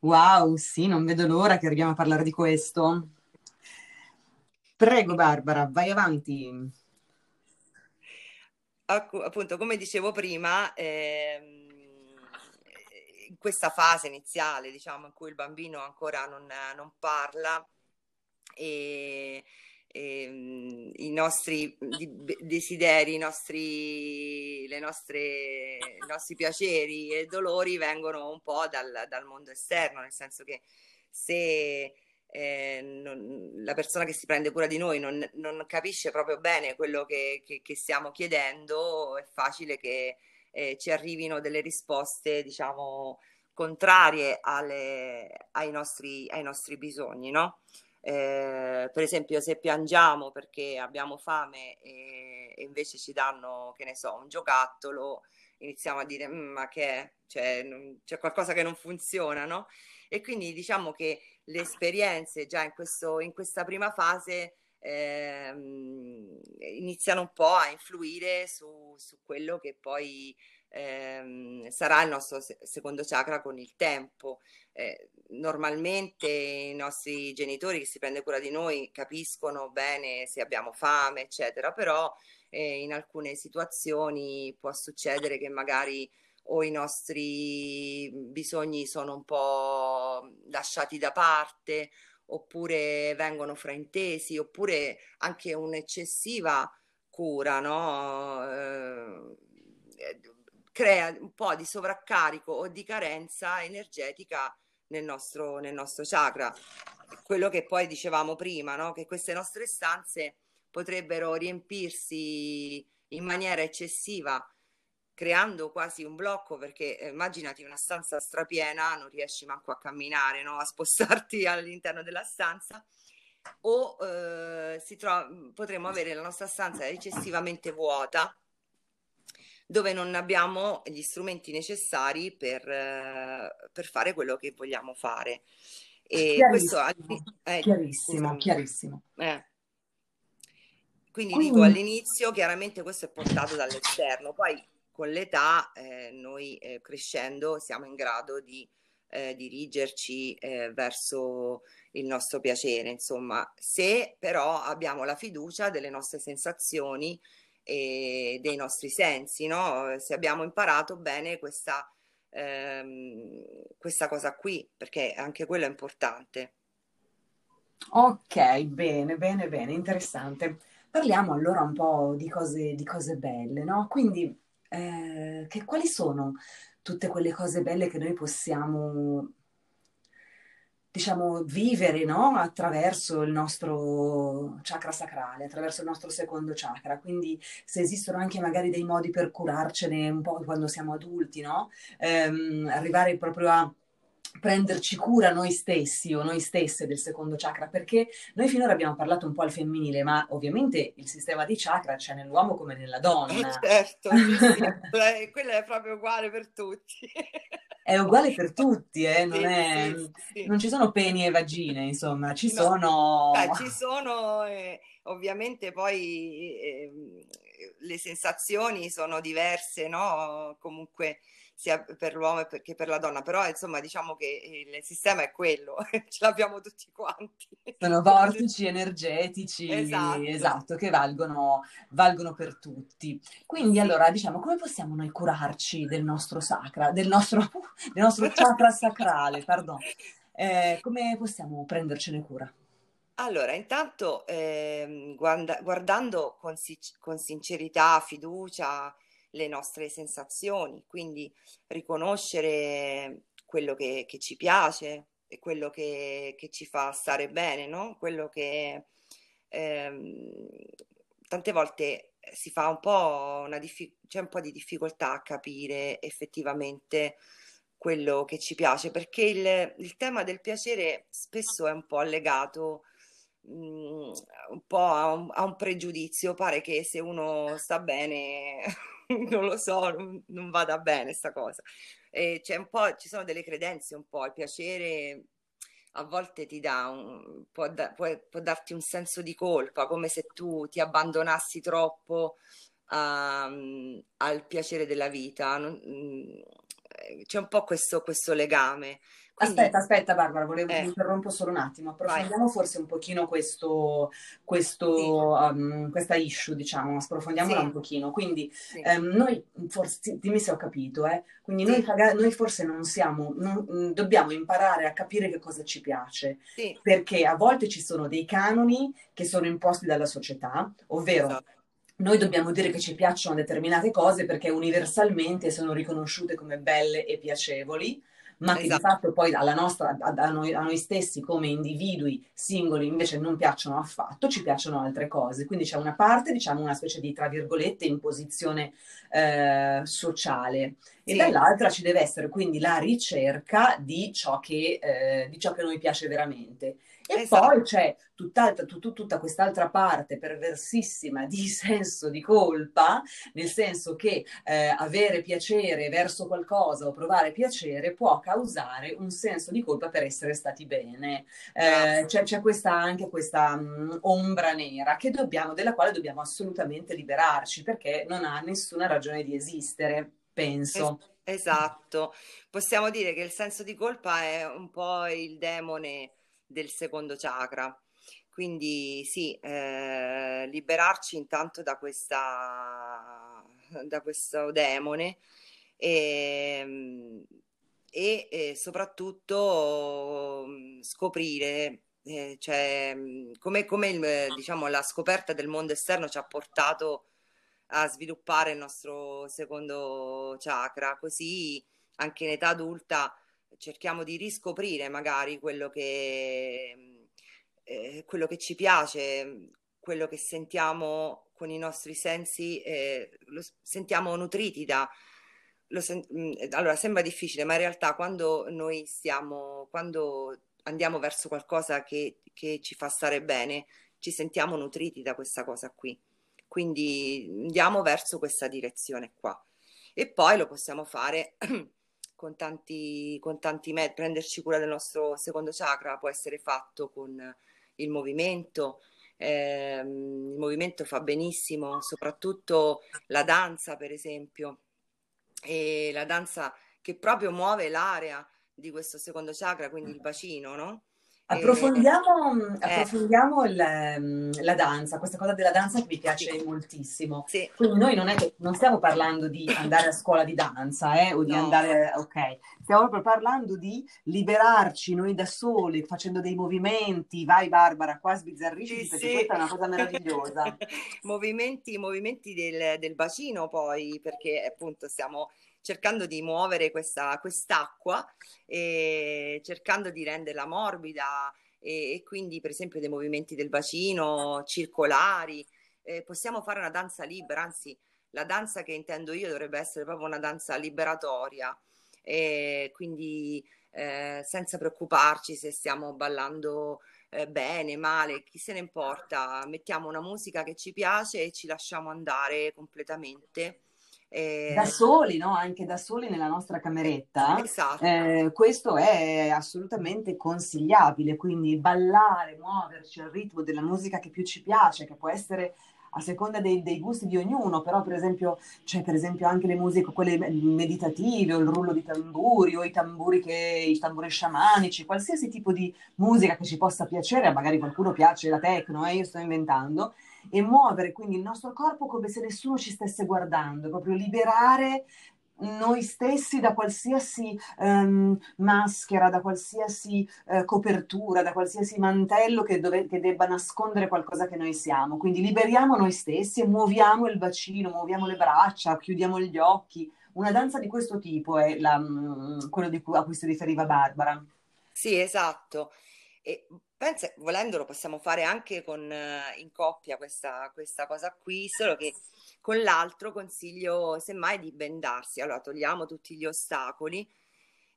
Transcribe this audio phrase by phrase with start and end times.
[0.00, 3.08] Wow, sì, non vedo l'ora che arriviamo a parlare di questo.
[4.84, 6.70] Prego Barbara, vai avanti.
[8.84, 12.18] Appunto, come dicevo prima, ehm,
[13.38, 17.66] questa fase iniziale, diciamo, in cui il bambino ancora non, non parla
[18.54, 19.42] e,
[19.86, 21.78] e ehm, i nostri
[22.42, 29.50] desideri, i nostri, nostre, i nostri piaceri e dolori vengono un po' dal, dal mondo
[29.50, 30.60] esterno, nel senso che
[31.08, 31.94] se
[32.36, 36.74] eh, non, la persona che si prende cura di noi non, non capisce proprio bene
[36.74, 40.16] quello che, che, che, stiamo chiedendo, è facile che
[40.50, 43.20] eh, ci arrivino delle risposte, diciamo,
[43.52, 47.60] contrarie alle, ai, nostri, ai nostri bisogni, no?
[48.00, 53.94] Eh, per esempio, se piangiamo perché abbiamo fame e, e, invece ci danno, che ne
[53.94, 55.22] so, un giocattolo,
[55.58, 57.12] iniziamo a dire: mm, Ma che è?
[57.28, 59.68] Cioè, non, c'è qualcosa che non funziona, no?
[60.08, 67.22] E quindi diciamo che le esperienze già in, questo, in questa prima fase ehm, iniziano
[67.22, 70.34] un po' a influire su, su quello che poi
[70.68, 74.40] ehm, sarà il nostro secondo chakra con il tempo.
[74.72, 80.72] Eh, normalmente i nostri genitori che si prende cura di noi capiscono bene se abbiamo
[80.72, 82.12] fame, eccetera, però
[82.50, 86.10] eh, in alcune situazioni può succedere che magari
[86.48, 91.90] o i nostri bisogni sono un po' lasciati da parte
[92.26, 96.70] oppure vengono fraintesi oppure anche un'eccessiva
[97.10, 98.50] cura, no?
[98.50, 99.36] Eh,
[100.72, 104.54] crea un po' di sovraccarico o di carenza energetica
[104.88, 106.52] nel nostro, nel nostro chakra.
[107.22, 108.92] Quello che poi dicevamo prima, no?
[108.92, 110.36] che queste nostre stanze
[110.70, 114.44] potrebbero riempirsi in maniera eccessiva
[115.14, 120.42] creando quasi un blocco perché eh, immaginati una stanza strapiena, non riesci manco a camminare,
[120.42, 120.56] no?
[120.56, 122.84] a spostarti all'interno della stanza
[123.62, 128.34] o eh, trova, potremmo avere la nostra stanza eccessivamente vuota
[129.66, 135.42] dove non abbiamo gli strumenti necessari per, eh, per fare quello che vogliamo fare.
[136.06, 139.02] E chiarissimo, questo eh, chiarissimo, chiarissimo.
[139.16, 139.44] Eh.
[141.10, 144.62] Quindi, Quindi dico all'inizio, chiaramente questo è portato dall'esterno, poi
[144.94, 148.66] con l'età eh, noi eh, crescendo siamo in grado di
[149.08, 156.20] eh, dirigerci eh, verso il nostro piacere, insomma, se però abbiamo la fiducia delle nostre
[156.20, 157.20] sensazioni
[157.64, 159.98] e dei nostri sensi, no?
[159.98, 161.92] Se abbiamo imparato bene questa,
[162.30, 163.42] ehm,
[163.76, 166.54] questa cosa qui, perché anche quello è importante.
[167.90, 170.58] Ok, bene, bene, bene, interessante.
[170.90, 173.88] Parliamo allora un po' di cose, di cose belle, no?
[173.88, 174.43] Quindi,
[174.74, 176.34] eh, che, quali sono
[176.82, 179.32] tutte quelle cose belle che noi possiamo
[180.94, 182.36] diciamo, vivere no?
[182.36, 187.00] attraverso il nostro chakra sacrale, attraverso il nostro secondo chakra.
[187.00, 191.70] Quindi se esistono anche magari dei modi per curarcene un po' quando siamo adulti, no?
[191.98, 193.74] Ehm, arrivare proprio a
[194.40, 199.26] prenderci cura noi stessi o noi stesse del secondo chakra, perché noi finora abbiamo parlato
[199.26, 203.32] un po' al femminile, ma ovviamente il sistema di chakra c'è nell'uomo come nella donna.
[203.32, 204.36] Eh certo, sì,
[205.30, 207.10] quello è proprio uguale per tutti.
[207.82, 209.26] È uguale per tutti, eh?
[209.26, 209.92] non, è,
[210.46, 212.62] non, ci sono peni e vagine, insomma, ci no.
[212.62, 213.30] sono...
[213.34, 216.92] Beh, ci sono, eh, ovviamente poi eh,
[217.80, 220.56] le sensazioni sono diverse, no?
[220.58, 221.18] Comunque
[221.54, 225.76] sia per l'uomo che per la donna, però insomma diciamo che il sistema è quello,
[226.08, 227.48] ce l'abbiamo tutti quanti.
[227.78, 233.20] Sono vortici energetici, esatto, esatto che valgono, valgono, per tutti.
[233.46, 233.80] Quindi sì.
[233.80, 237.40] allora diciamo come possiamo noi curarci del nostro sacra, del nostro,
[237.94, 239.78] del nostro chakra sacrale, pardon,
[240.32, 242.52] eh, come possiamo prendercene cura?
[243.18, 246.56] Allora, intanto eh, guarda, guardando con,
[246.98, 248.92] con sincerità, fiducia,
[249.34, 251.32] le nostre sensazioni, quindi
[251.68, 257.96] riconoscere quello che, che ci piace e quello che, che, ci fa stare bene, no?
[257.98, 258.86] Quello che
[259.48, 260.30] ehm,
[261.28, 266.00] tante volte si fa un po' una diffi- c'è un po' di difficoltà a capire
[266.00, 267.16] effettivamente
[267.76, 272.84] quello che ci piace, perché il, il tema del piacere spesso è un po' legato
[273.48, 274.12] mm,
[274.50, 278.62] un po' a un, a un pregiudizio, pare che se uno sta bene
[279.30, 281.62] non lo so, non, non vada bene sta cosa.
[282.10, 285.24] E c'è un po', ci sono delle credenze un po', il piacere
[285.96, 290.08] a volte ti dà un, può, da, può, può darti un senso di colpa, come
[290.08, 292.36] se tu ti abbandonassi troppo
[292.90, 295.56] um, al piacere della vita.
[295.58, 295.80] Non,
[297.24, 299.00] c'è un po' questo, questo legame.
[299.34, 302.52] Quindi, aspetta, aspetta Barbara, volevo eh, interrompo solo un attimo, approfondiamo vai.
[302.52, 304.12] forse un pochino questo,
[304.44, 305.08] questo, sì.
[305.08, 307.64] um, questa issue, diciamo, approfondiamola sì.
[307.64, 308.10] un pochino.
[308.12, 308.80] Quindi sì.
[308.84, 311.24] um, noi, forse, dimmi se ho capito, eh?
[311.42, 315.80] quindi noi, noi, forse non siamo, non, mm, dobbiamo imparare a capire che cosa ci
[315.80, 316.38] piace,
[316.80, 321.26] perché a volte ci sono dei canoni che sono imposti dalla società, ovvero...
[321.26, 321.52] Esatto
[321.96, 327.18] noi dobbiamo dire che ci piacciono determinate cose perché universalmente sono riconosciute come belle e
[327.18, 328.02] piacevoli,
[328.38, 328.74] ma che esatto.
[328.74, 333.18] di fatto poi alla nostra, a, a, noi, a, noi, stessi come individui singoli invece
[333.18, 335.46] non piacciono affatto, ci piacciono altre cose.
[335.46, 338.72] Quindi c'è una parte, diciamo, una specie di, tra virgolette, imposizione
[339.10, 341.16] eh, sociale e sì.
[341.16, 345.78] dall'altra ci deve essere quindi la ricerca di ciò che, eh, di ciò che noi
[345.78, 346.76] piace veramente.
[347.06, 347.46] E esatto.
[347.46, 353.02] poi c'è tut, tutta quest'altra parte perversissima di senso di colpa,
[353.34, 359.50] nel senso che eh, avere piacere verso qualcosa o provare piacere può causare un senso
[359.50, 361.26] di colpa per essere stati bene.
[361.52, 367.62] Eh, c'è, c'è questa, anche questa mh, ombra nera dobbiamo, della quale dobbiamo assolutamente liberarci
[367.62, 370.98] perché non ha nessuna ragione di esistere, penso.
[371.24, 372.14] esatto,
[372.50, 376.12] possiamo dire che il senso di colpa è un po' il demone
[376.46, 377.76] del secondo chakra.
[378.30, 383.44] Quindi sì, eh, liberarci intanto da, questa,
[383.84, 385.18] da questo demone
[385.76, 387.24] e,
[387.90, 395.48] e, e soprattutto mm, scoprire eh, cioè, mm, come, come il, diciamo, la scoperta del
[395.48, 397.06] mondo esterno ci ha portato
[397.68, 401.64] a sviluppare il nostro secondo chakra, così
[401.96, 403.14] anche in età adulta
[403.58, 407.02] cerchiamo di riscoprire magari quello che,
[407.62, 414.14] eh, quello che ci piace, quello che sentiamo con i nostri sensi, eh, lo sentiamo
[414.16, 414.88] nutriti da...
[415.68, 421.82] Sen- mm, allora, sembra difficile, ma in realtà quando noi stiamo, quando andiamo verso qualcosa
[421.82, 423.66] che, che ci fa stare bene,
[423.98, 425.98] ci sentiamo nutriti da questa cosa qui.
[426.46, 429.36] Quindi andiamo verso questa direzione qua.
[429.92, 431.36] E poi lo possiamo fare
[432.14, 437.36] con tanti, con tanti metodi, prenderci cura del nostro secondo chakra può essere fatto con
[437.76, 438.80] il movimento,
[439.16, 444.60] eh, il movimento fa benissimo, soprattutto la danza per esempio,
[445.42, 450.82] e la danza che proprio muove l'area di questo secondo chakra, quindi il bacino, no?
[451.26, 456.44] Approfondiamo, eh, approfondiamo il, ehm, la danza, questa cosa della danza che mi piace sì.
[456.44, 457.24] moltissimo.
[457.26, 457.50] Sì.
[457.56, 461.14] Quindi noi non, è che, non stiamo parlando di andare a scuola di danza eh,
[461.14, 461.44] o di no.
[461.44, 467.98] andare, ok, stiamo proprio parlando di liberarci noi da soli, facendo dei movimenti, vai Barbara,
[467.98, 470.56] qua sbizzarrisci sì, perché questa è una cosa meravigliosa.
[471.02, 475.30] movimenti, movimenti del, del bacino poi, perché appunto stiamo
[475.64, 478.06] cercando di muovere questa, quest'acqua
[478.44, 485.44] e cercando di renderla morbida e, e quindi per esempio dei movimenti del bacino circolari.
[485.82, 487.76] Eh, possiamo fare una danza libera, anzi
[488.10, 491.58] la danza che intendo io dovrebbe essere proprio una danza liberatoria,
[492.02, 499.44] e quindi eh, senza preoccuparci se stiamo ballando eh, bene, male, chi se ne importa,
[499.46, 503.60] mettiamo una musica che ci piace e ci lasciamo andare completamente
[504.08, 505.34] eh, da soli, no?
[505.34, 507.84] anche da soli nella nostra cameretta, esatto.
[507.84, 514.42] eh, questo è assolutamente consigliabile, quindi ballare, muoverci al ritmo della musica che più ci
[514.42, 515.54] piace, che può essere
[515.96, 519.54] a seconda dei, dei, gusti di ognuno, però per esempio c'è per esempio anche le
[519.54, 524.84] musiche, quelle meditative, o il rullo di tamburi, o i tamburi, che, i tamburi sciamanici,
[524.84, 529.04] qualsiasi tipo di musica che ci possa piacere, magari qualcuno piace la techno, eh, io
[529.04, 529.94] sto inventando,
[530.30, 534.84] e muovere quindi il nostro corpo come se nessuno ci stesse guardando, proprio liberare
[535.36, 542.86] noi stessi da qualsiasi um, maschera, da qualsiasi uh, copertura, da qualsiasi mantello che, dove,
[542.86, 544.96] che, debba nascondere qualcosa che noi siamo.
[544.96, 549.90] Quindi liberiamo noi stessi e muoviamo il bacino, muoviamo le braccia, chiudiamo gli occhi.
[550.12, 554.24] Una danza di questo tipo è la, um, quello cui, a cui si riferiva Barbara.
[554.70, 555.72] Sì, esatto.
[556.22, 556.46] E
[556.84, 561.76] pensa, volendo lo possiamo fare anche con, eh, in coppia questa, questa cosa qui, solo
[561.76, 561.94] che
[562.42, 565.22] con l'altro consiglio semmai di bendarsi.
[565.22, 567.08] Allora togliamo tutti gli ostacoli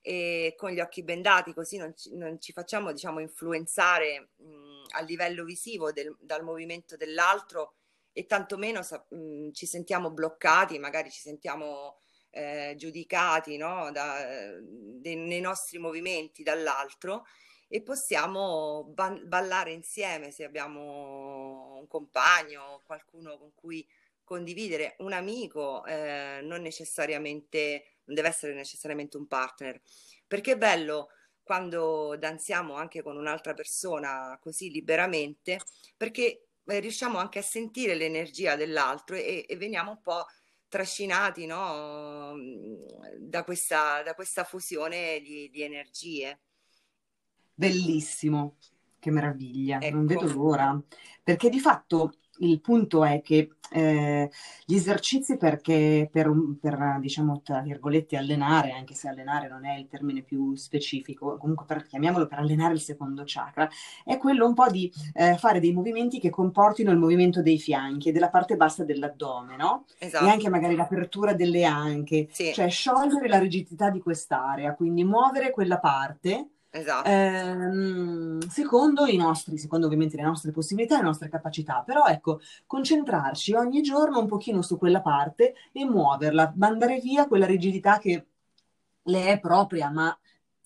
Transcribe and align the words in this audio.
e 0.01 0.55
con 0.57 0.71
gli 0.71 0.81
occhi 0.81 1.03
bendati 1.03 1.53
così 1.53 1.77
non 1.77 1.95
ci, 1.95 2.15
non 2.15 2.39
ci 2.41 2.51
facciamo 2.51 2.91
diciamo 2.91 3.19
influenzare 3.19 4.29
mh, 4.35 4.83
a 4.95 5.01
livello 5.01 5.45
visivo 5.45 5.91
del, 5.93 6.13
dal 6.19 6.43
movimento 6.43 6.97
dell'altro 6.97 7.75
e 8.11 8.25
tantomeno 8.25 8.81
mh, 8.81 9.51
ci 9.51 9.65
sentiamo 9.65 10.11
bloccati, 10.11 10.79
magari 10.79 11.11
ci 11.11 11.21
sentiamo 11.21 11.99
eh, 12.31 12.73
giudicati 12.77 13.55
no? 13.55 13.89
da, 13.91 14.19
de, 14.61 15.15
nei 15.15 15.39
nostri 15.39 15.77
movimenti 15.77 16.43
dall'altro 16.43 17.25
e 17.67 17.81
possiamo 17.81 18.85
ba- 18.93 19.19
ballare 19.23 19.71
insieme 19.71 20.31
se 20.31 20.43
abbiamo 20.43 21.77
un 21.79 21.87
compagno, 21.87 22.81
qualcuno 22.85 23.37
con 23.37 23.53
cui 23.53 23.85
condividere, 24.23 24.95
un 24.99 25.13
amico, 25.13 25.85
eh, 25.85 26.39
non 26.43 26.61
necessariamente 26.61 27.97
non 28.07 28.15
deve 28.15 28.29
essere 28.29 28.53
necessariamente 28.53 29.17
un 29.17 29.27
partner. 29.27 29.81
Perché 30.25 30.53
è 30.53 30.57
bello 30.57 31.09
quando 31.43 32.17
danziamo 32.17 32.75
anche 32.75 33.01
con 33.01 33.15
un'altra 33.17 33.53
persona 33.53 34.37
così 34.41 34.69
liberamente, 34.69 35.59
perché 35.95 36.47
eh, 36.65 36.79
riusciamo 36.79 37.17
anche 37.17 37.39
a 37.39 37.43
sentire 37.43 37.95
l'energia 37.95 38.55
dell'altro 38.55 39.15
e, 39.15 39.45
e 39.47 39.55
veniamo 39.55 39.91
un 39.91 40.01
po' 40.01 40.25
trascinati 40.67 41.45
no? 41.45 42.35
da, 43.17 43.43
questa, 43.43 44.03
da 44.03 44.13
questa 44.13 44.43
fusione 44.43 45.21
di, 45.21 45.49
di 45.49 45.61
energie. 45.61 46.41
Bellissimo, 47.59 48.57
che 48.99 49.09
meraviglia, 49.09 49.79
ecco. 49.81 49.95
non 49.95 50.05
vedo 50.05 50.31
l'ora, 50.31 50.79
perché 51.23 51.49
di 51.49 51.59
fatto 51.59 52.13
il 52.39 52.61
punto 52.61 53.03
è 53.03 53.21
che 53.23 53.49
eh, 53.71 54.29
gli 54.63 54.75
esercizi 54.75 55.37
perché 55.37 56.07
per, 56.11 56.31
per, 56.61 56.97
diciamo, 56.99 57.41
tra 57.43 57.61
virgolette, 57.61 58.15
allenare, 58.15 58.71
anche 58.71 58.93
se 58.93 59.07
allenare 59.07 59.47
non 59.47 59.65
è 59.65 59.75
il 59.75 59.87
termine 59.87 60.21
più 60.21 60.55
specifico, 60.55 61.37
comunque 61.37 61.65
per, 61.65 61.83
chiamiamolo 61.83 62.27
per 62.27 62.37
allenare 62.37 62.75
il 62.75 62.79
secondo 62.79 63.23
chakra, 63.25 63.67
è 64.05 64.17
quello 64.17 64.45
un 64.45 64.53
po' 64.53 64.69
di 64.69 64.91
eh, 65.13 65.35
fare 65.37 65.59
dei 65.59 65.73
movimenti 65.73 66.19
che 66.19 66.29
comportino 66.29 66.91
il 66.91 66.97
movimento 66.99 67.41
dei 67.41 67.57
fianchi 67.57 68.09
e 68.09 68.11
della 68.11 68.29
parte 68.29 68.55
bassa 68.55 68.83
dell'addome, 68.83 69.55
no? 69.55 69.85
Esatto. 69.97 70.25
E 70.25 70.29
anche 70.29 70.49
magari 70.49 70.75
l'apertura 70.75 71.33
delle 71.33 71.65
anche, 71.65 72.27
sì. 72.31 72.53
cioè 72.53 72.69
sciogliere 72.69 73.27
la 73.27 73.39
rigidità 73.39 73.89
di 73.89 73.99
quest'area, 73.99 74.75
quindi 74.75 75.03
muovere 75.03 75.49
quella 75.49 75.79
parte 75.79 76.51
Esatto. 76.77 77.09
Eh, 77.09 78.49
secondo 78.49 79.05
i 79.07 79.17
nostri, 79.17 79.57
secondo 79.57 79.87
ovviamente 79.87 80.15
le 80.15 80.23
nostre 80.23 80.51
possibilità 80.51 80.97
le 80.97 81.03
nostre 81.03 81.27
capacità, 81.27 81.81
però 81.83 82.05
ecco, 82.05 82.39
concentrarci 82.67 83.53
ogni 83.53 83.81
giorno 83.81 84.19
un 84.19 84.27
pochino 84.27 84.61
su 84.61 84.77
quella 84.77 85.01
parte 85.01 85.55
e 85.71 85.85
muoverla, 85.85 86.53
mandare 86.55 86.99
via 86.99 87.27
quella 87.27 87.47
rigidità 87.47 87.97
che 87.97 88.27
le 89.01 89.27
è 89.27 89.39
propria, 89.39 89.89
ma 89.89 90.15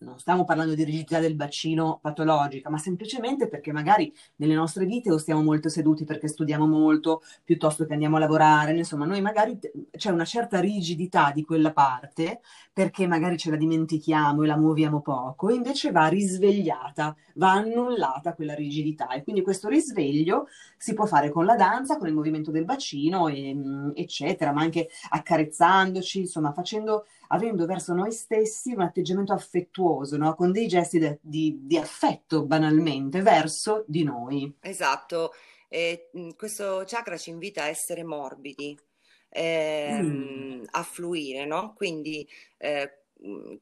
non 0.01 0.19
stiamo 0.19 0.45
parlando 0.45 0.73
di 0.73 0.83
rigidità 0.83 1.19
del 1.19 1.35
bacino 1.35 1.99
patologica, 2.01 2.69
ma 2.69 2.77
semplicemente 2.77 3.47
perché 3.47 3.71
magari 3.71 4.11
nelle 4.37 4.55
nostre 4.55 4.85
vite 4.85 5.11
o 5.11 5.17
stiamo 5.17 5.43
molto 5.43 5.69
seduti 5.69 6.05
perché 6.05 6.27
studiamo 6.27 6.65
molto 6.65 7.21
piuttosto 7.43 7.85
che 7.85 7.93
andiamo 7.93 8.17
a 8.17 8.19
lavorare, 8.19 8.75
insomma, 8.75 9.05
noi 9.05 9.21
magari 9.21 9.59
c'è 9.91 10.09
una 10.11 10.25
certa 10.25 10.59
rigidità 10.59 11.31
di 11.33 11.43
quella 11.43 11.71
parte 11.71 12.41
perché 12.73 13.05
magari 13.05 13.37
ce 13.37 13.49
la 13.51 13.57
dimentichiamo 13.57 14.43
e 14.43 14.47
la 14.47 14.57
muoviamo 14.57 15.01
poco, 15.01 15.49
invece 15.51 15.91
va 15.91 16.07
risvegliata, 16.07 17.15
va 17.35 17.51
annullata 17.51 18.33
quella 18.33 18.53
rigidità. 18.55 19.09
E 19.09 19.23
quindi 19.23 19.41
questo 19.41 19.67
risveglio 19.67 20.47
si 20.77 20.93
può 20.93 21.05
fare 21.05 21.29
con 21.29 21.45
la 21.45 21.55
danza, 21.55 21.97
con 21.97 22.07
il 22.07 22.13
movimento 22.13 22.49
del 22.49 22.65
bacino, 22.65 23.27
e, 23.27 23.55
eccetera, 23.93 24.51
ma 24.51 24.61
anche 24.61 24.89
accarezzandoci, 25.09 26.19
insomma, 26.19 26.53
facendo 26.53 27.05
avendo 27.31 27.65
verso 27.65 27.93
noi 27.93 28.11
stessi 28.11 28.73
un 28.73 28.81
atteggiamento 28.81 29.33
affettuoso, 29.33 30.17
no? 30.17 30.35
con 30.35 30.51
dei 30.51 30.67
gesti 30.67 30.99
de, 30.99 31.19
di, 31.21 31.59
di, 31.61 31.77
affetto 31.77 32.45
banalmente 32.45 33.21
verso 33.21 33.83
di 33.87 34.03
noi. 34.03 34.53
Esatto, 34.59 35.33
eh, 35.69 36.09
questo 36.35 36.83
chakra 36.85 37.17
ci 37.17 37.29
invita 37.29 37.63
a 37.63 37.67
essere 37.67 38.03
morbidi, 38.03 38.77
eh, 39.29 39.99
mm. 40.01 40.63
a 40.71 40.83
fluire, 40.83 41.45
no? 41.45 41.73
quindi 41.73 42.27
eh, 42.57 43.03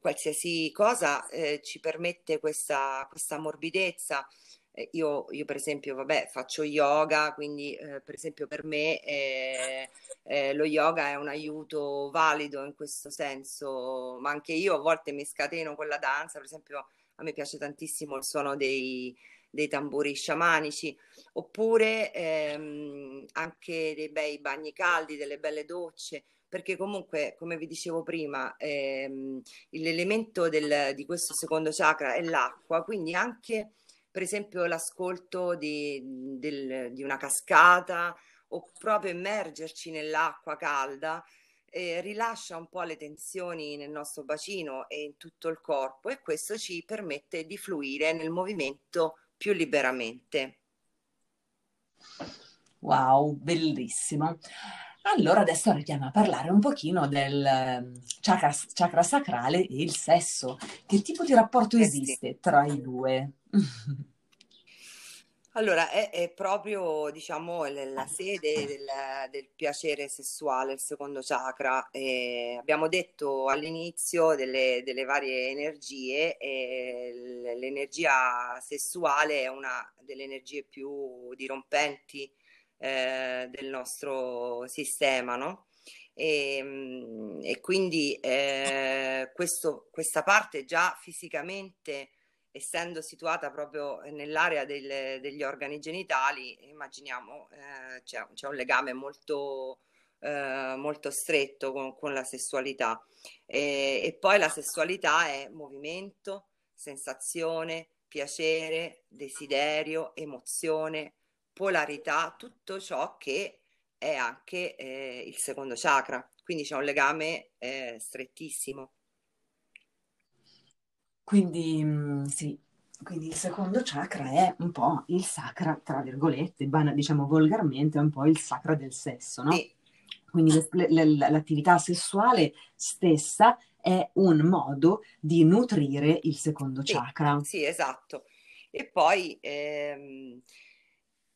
qualsiasi 0.00 0.70
cosa 0.72 1.28
eh, 1.28 1.60
ci 1.62 1.80
permette 1.80 2.40
questa, 2.40 3.06
questa 3.08 3.38
morbidezza. 3.38 4.26
Eh, 4.72 4.88
io, 4.92 5.26
io, 5.30 5.44
per 5.44 5.56
esempio, 5.56 5.94
vabbè, 5.96 6.28
faccio 6.30 6.62
yoga, 6.62 7.32
quindi 7.34 7.74
eh, 7.74 8.00
per 8.00 8.14
esempio 8.14 8.46
per 8.46 8.64
me 8.64 9.00
eh, 9.02 9.88
eh, 10.24 10.54
lo 10.54 10.64
yoga 10.64 11.08
è 11.08 11.14
un 11.16 11.28
aiuto 11.28 12.10
valido 12.12 12.64
in 12.64 12.74
questo 12.74 13.10
senso, 13.10 14.18
ma 14.20 14.30
anche 14.30 14.52
io 14.52 14.74
a 14.76 14.78
volte 14.78 15.12
mi 15.12 15.24
scateno 15.24 15.74
con 15.74 15.88
la 15.88 15.98
danza, 15.98 16.38
per 16.38 16.44
esempio 16.44 16.86
a 17.16 17.22
me 17.22 17.32
piace 17.32 17.58
tantissimo 17.58 18.16
il 18.16 18.24
suono 18.24 18.56
dei, 18.56 19.14
dei 19.50 19.68
tamburi 19.68 20.14
sciamanici, 20.14 20.96
oppure 21.34 22.12
ehm, 22.12 23.26
anche 23.32 23.94
dei 23.96 24.08
bei 24.10 24.38
bagni 24.38 24.72
caldi, 24.72 25.16
delle 25.16 25.38
belle 25.38 25.64
docce, 25.64 26.24
perché 26.48 26.76
comunque, 26.76 27.34
come 27.36 27.56
vi 27.56 27.66
dicevo 27.66 28.02
prima, 28.02 28.56
ehm, 28.56 29.40
l'elemento 29.70 30.48
del, 30.48 30.94
di 30.94 31.04
questo 31.04 31.34
secondo 31.34 31.70
chakra 31.72 32.14
è 32.14 32.22
l'acqua, 32.22 32.82
quindi 32.84 33.14
anche 33.14 33.72
per 34.10 34.22
esempio 34.22 34.66
l'ascolto 34.66 35.54
di, 35.54 36.02
del, 36.38 36.92
di 36.92 37.02
una 37.02 37.16
cascata 37.16 38.14
o 38.48 38.70
proprio 38.78 39.12
immergerci 39.12 39.90
nell'acqua 39.90 40.56
calda 40.56 41.24
eh, 41.70 42.00
rilascia 42.00 42.56
un 42.56 42.68
po' 42.68 42.82
le 42.82 42.96
tensioni 42.96 43.76
nel 43.76 43.90
nostro 43.90 44.24
bacino 44.24 44.88
e 44.88 45.02
in 45.02 45.16
tutto 45.16 45.48
il 45.48 45.60
corpo 45.60 46.08
e 46.08 46.20
questo 46.20 46.58
ci 46.58 46.82
permette 46.84 47.46
di 47.46 47.56
fluire 47.56 48.12
nel 48.12 48.30
movimento 48.30 49.18
più 49.36 49.52
liberamente. 49.52 50.58
Wow, 52.80 53.34
bellissimo. 53.34 54.38
Allora 55.02 55.40
adesso 55.40 55.70
arriviamo 55.70 56.06
a 56.06 56.10
parlare 56.10 56.50
un 56.50 56.60
pochino 56.60 57.06
del 57.08 57.44
ehm, 57.44 58.00
chakra, 58.20 58.50
chakra 58.74 59.02
sacrale 59.02 59.58
e 59.58 59.82
il 59.82 59.94
sesso. 59.94 60.58
Che 60.86 61.02
tipo 61.02 61.24
di 61.24 61.34
rapporto 61.34 61.76
eh 61.76 61.82
esiste 61.82 62.38
tra 62.40 62.64
i 62.66 62.80
due? 62.80 63.32
Allora, 65.54 65.90
è, 65.90 66.10
è 66.10 66.30
proprio, 66.30 67.10
diciamo, 67.10 67.64
la 67.64 68.06
sede 68.06 68.66
del, 68.66 68.86
del 69.32 69.48
piacere 69.54 70.06
sessuale, 70.08 70.74
il 70.74 70.78
secondo 70.78 71.20
chakra. 71.22 71.88
Eh, 71.90 72.56
abbiamo 72.58 72.86
detto 72.86 73.48
all'inizio 73.48 74.36
delle, 74.36 74.82
delle 74.84 75.04
varie 75.04 75.48
energie 75.50 76.36
e 76.36 77.12
l'energia 77.58 78.60
sessuale 78.60 79.42
è 79.42 79.48
una 79.48 79.92
delle 79.98 80.22
energie 80.22 80.62
più 80.62 81.34
dirompenti 81.34 82.32
eh, 82.80 83.48
del 83.50 83.68
nostro 83.68 84.66
sistema, 84.66 85.36
no? 85.36 85.66
E, 86.14 87.38
e 87.42 87.60
quindi 87.60 88.14
eh, 88.14 89.30
questo, 89.34 89.88
questa 89.90 90.22
parte 90.22 90.64
già 90.64 90.96
fisicamente 91.00 92.10
essendo 92.52 93.00
situata 93.00 93.50
proprio 93.50 94.00
nell'area 94.10 94.64
del, 94.64 95.20
degli 95.20 95.42
organi 95.42 95.78
genitali, 95.78 96.68
immaginiamo 96.68 97.48
eh, 97.52 98.02
c'è, 98.02 98.26
c'è, 98.34 98.48
un 98.48 98.54
legame 98.54 98.92
molto, 98.92 99.80
eh, 100.18 100.74
molto 100.76 101.10
stretto 101.10 101.72
con, 101.72 101.94
con, 101.94 102.12
la 102.12 102.24
sessualità. 102.24 103.04
E, 103.46 104.00
e 104.02 104.16
poi 104.18 104.38
la 104.38 104.48
sessualità 104.48 105.26
è 105.28 105.48
movimento, 105.48 106.48
sensazione, 106.74 107.88
piacere, 108.08 109.04
desiderio, 109.06 110.14
emozione, 110.16 111.14
polarità, 111.60 112.34
tutto 112.38 112.80
ciò 112.80 113.18
che 113.18 113.58
è 113.98 114.14
anche 114.14 114.76
eh, 114.76 115.24
il 115.26 115.36
secondo 115.36 115.74
chakra. 115.76 116.26
Quindi 116.42 116.64
c'è 116.64 116.74
un 116.74 116.84
legame 116.84 117.50
eh, 117.58 117.98
strettissimo. 118.00 118.92
Quindi 121.22 121.84
mm, 121.84 122.24
sì, 122.24 122.58
quindi 123.04 123.26
il 123.26 123.34
secondo 123.34 123.82
chakra 123.84 124.30
è 124.30 124.54
un 124.60 124.70
po' 124.72 125.04
il 125.08 125.22
sacra, 125.22 125.78
tra 125.84 126.00
virgolette, 126.00 126.66
diciamo 126.94 127.26
volgarmente, 127.26 127.98
è 127.98 128.00
un 128.00 128.08
po' 128.08 128.24
il 128.24 128.38
sacra 128.38 128.74
del 128.74 128.94
sesso, 128.94 129.42
no? 129.42 129.52
Sì. 129.52 129.70
Quindi 130.30 130.66
le, 130.70 130.88
le, 130.88 131.04
l'attività 131.04 131.76
sessuale 131.76 132.54
stessa 132.74 133.58
è 133.78 134.10
un 134.14 134.38
modo 134.48 135.02
di 135.20 135.44
nutrire 135.44 136.20
il 136.22 136.36
secondo 136.36 136.80
sì, 136.82 136.94
chakra. 136.94 137.38
Sì, 137.42 137.66
esatto. 137.66 138.24
E 138.70 138.86
poi 138.86 139.36
ehm, 139.42 140.40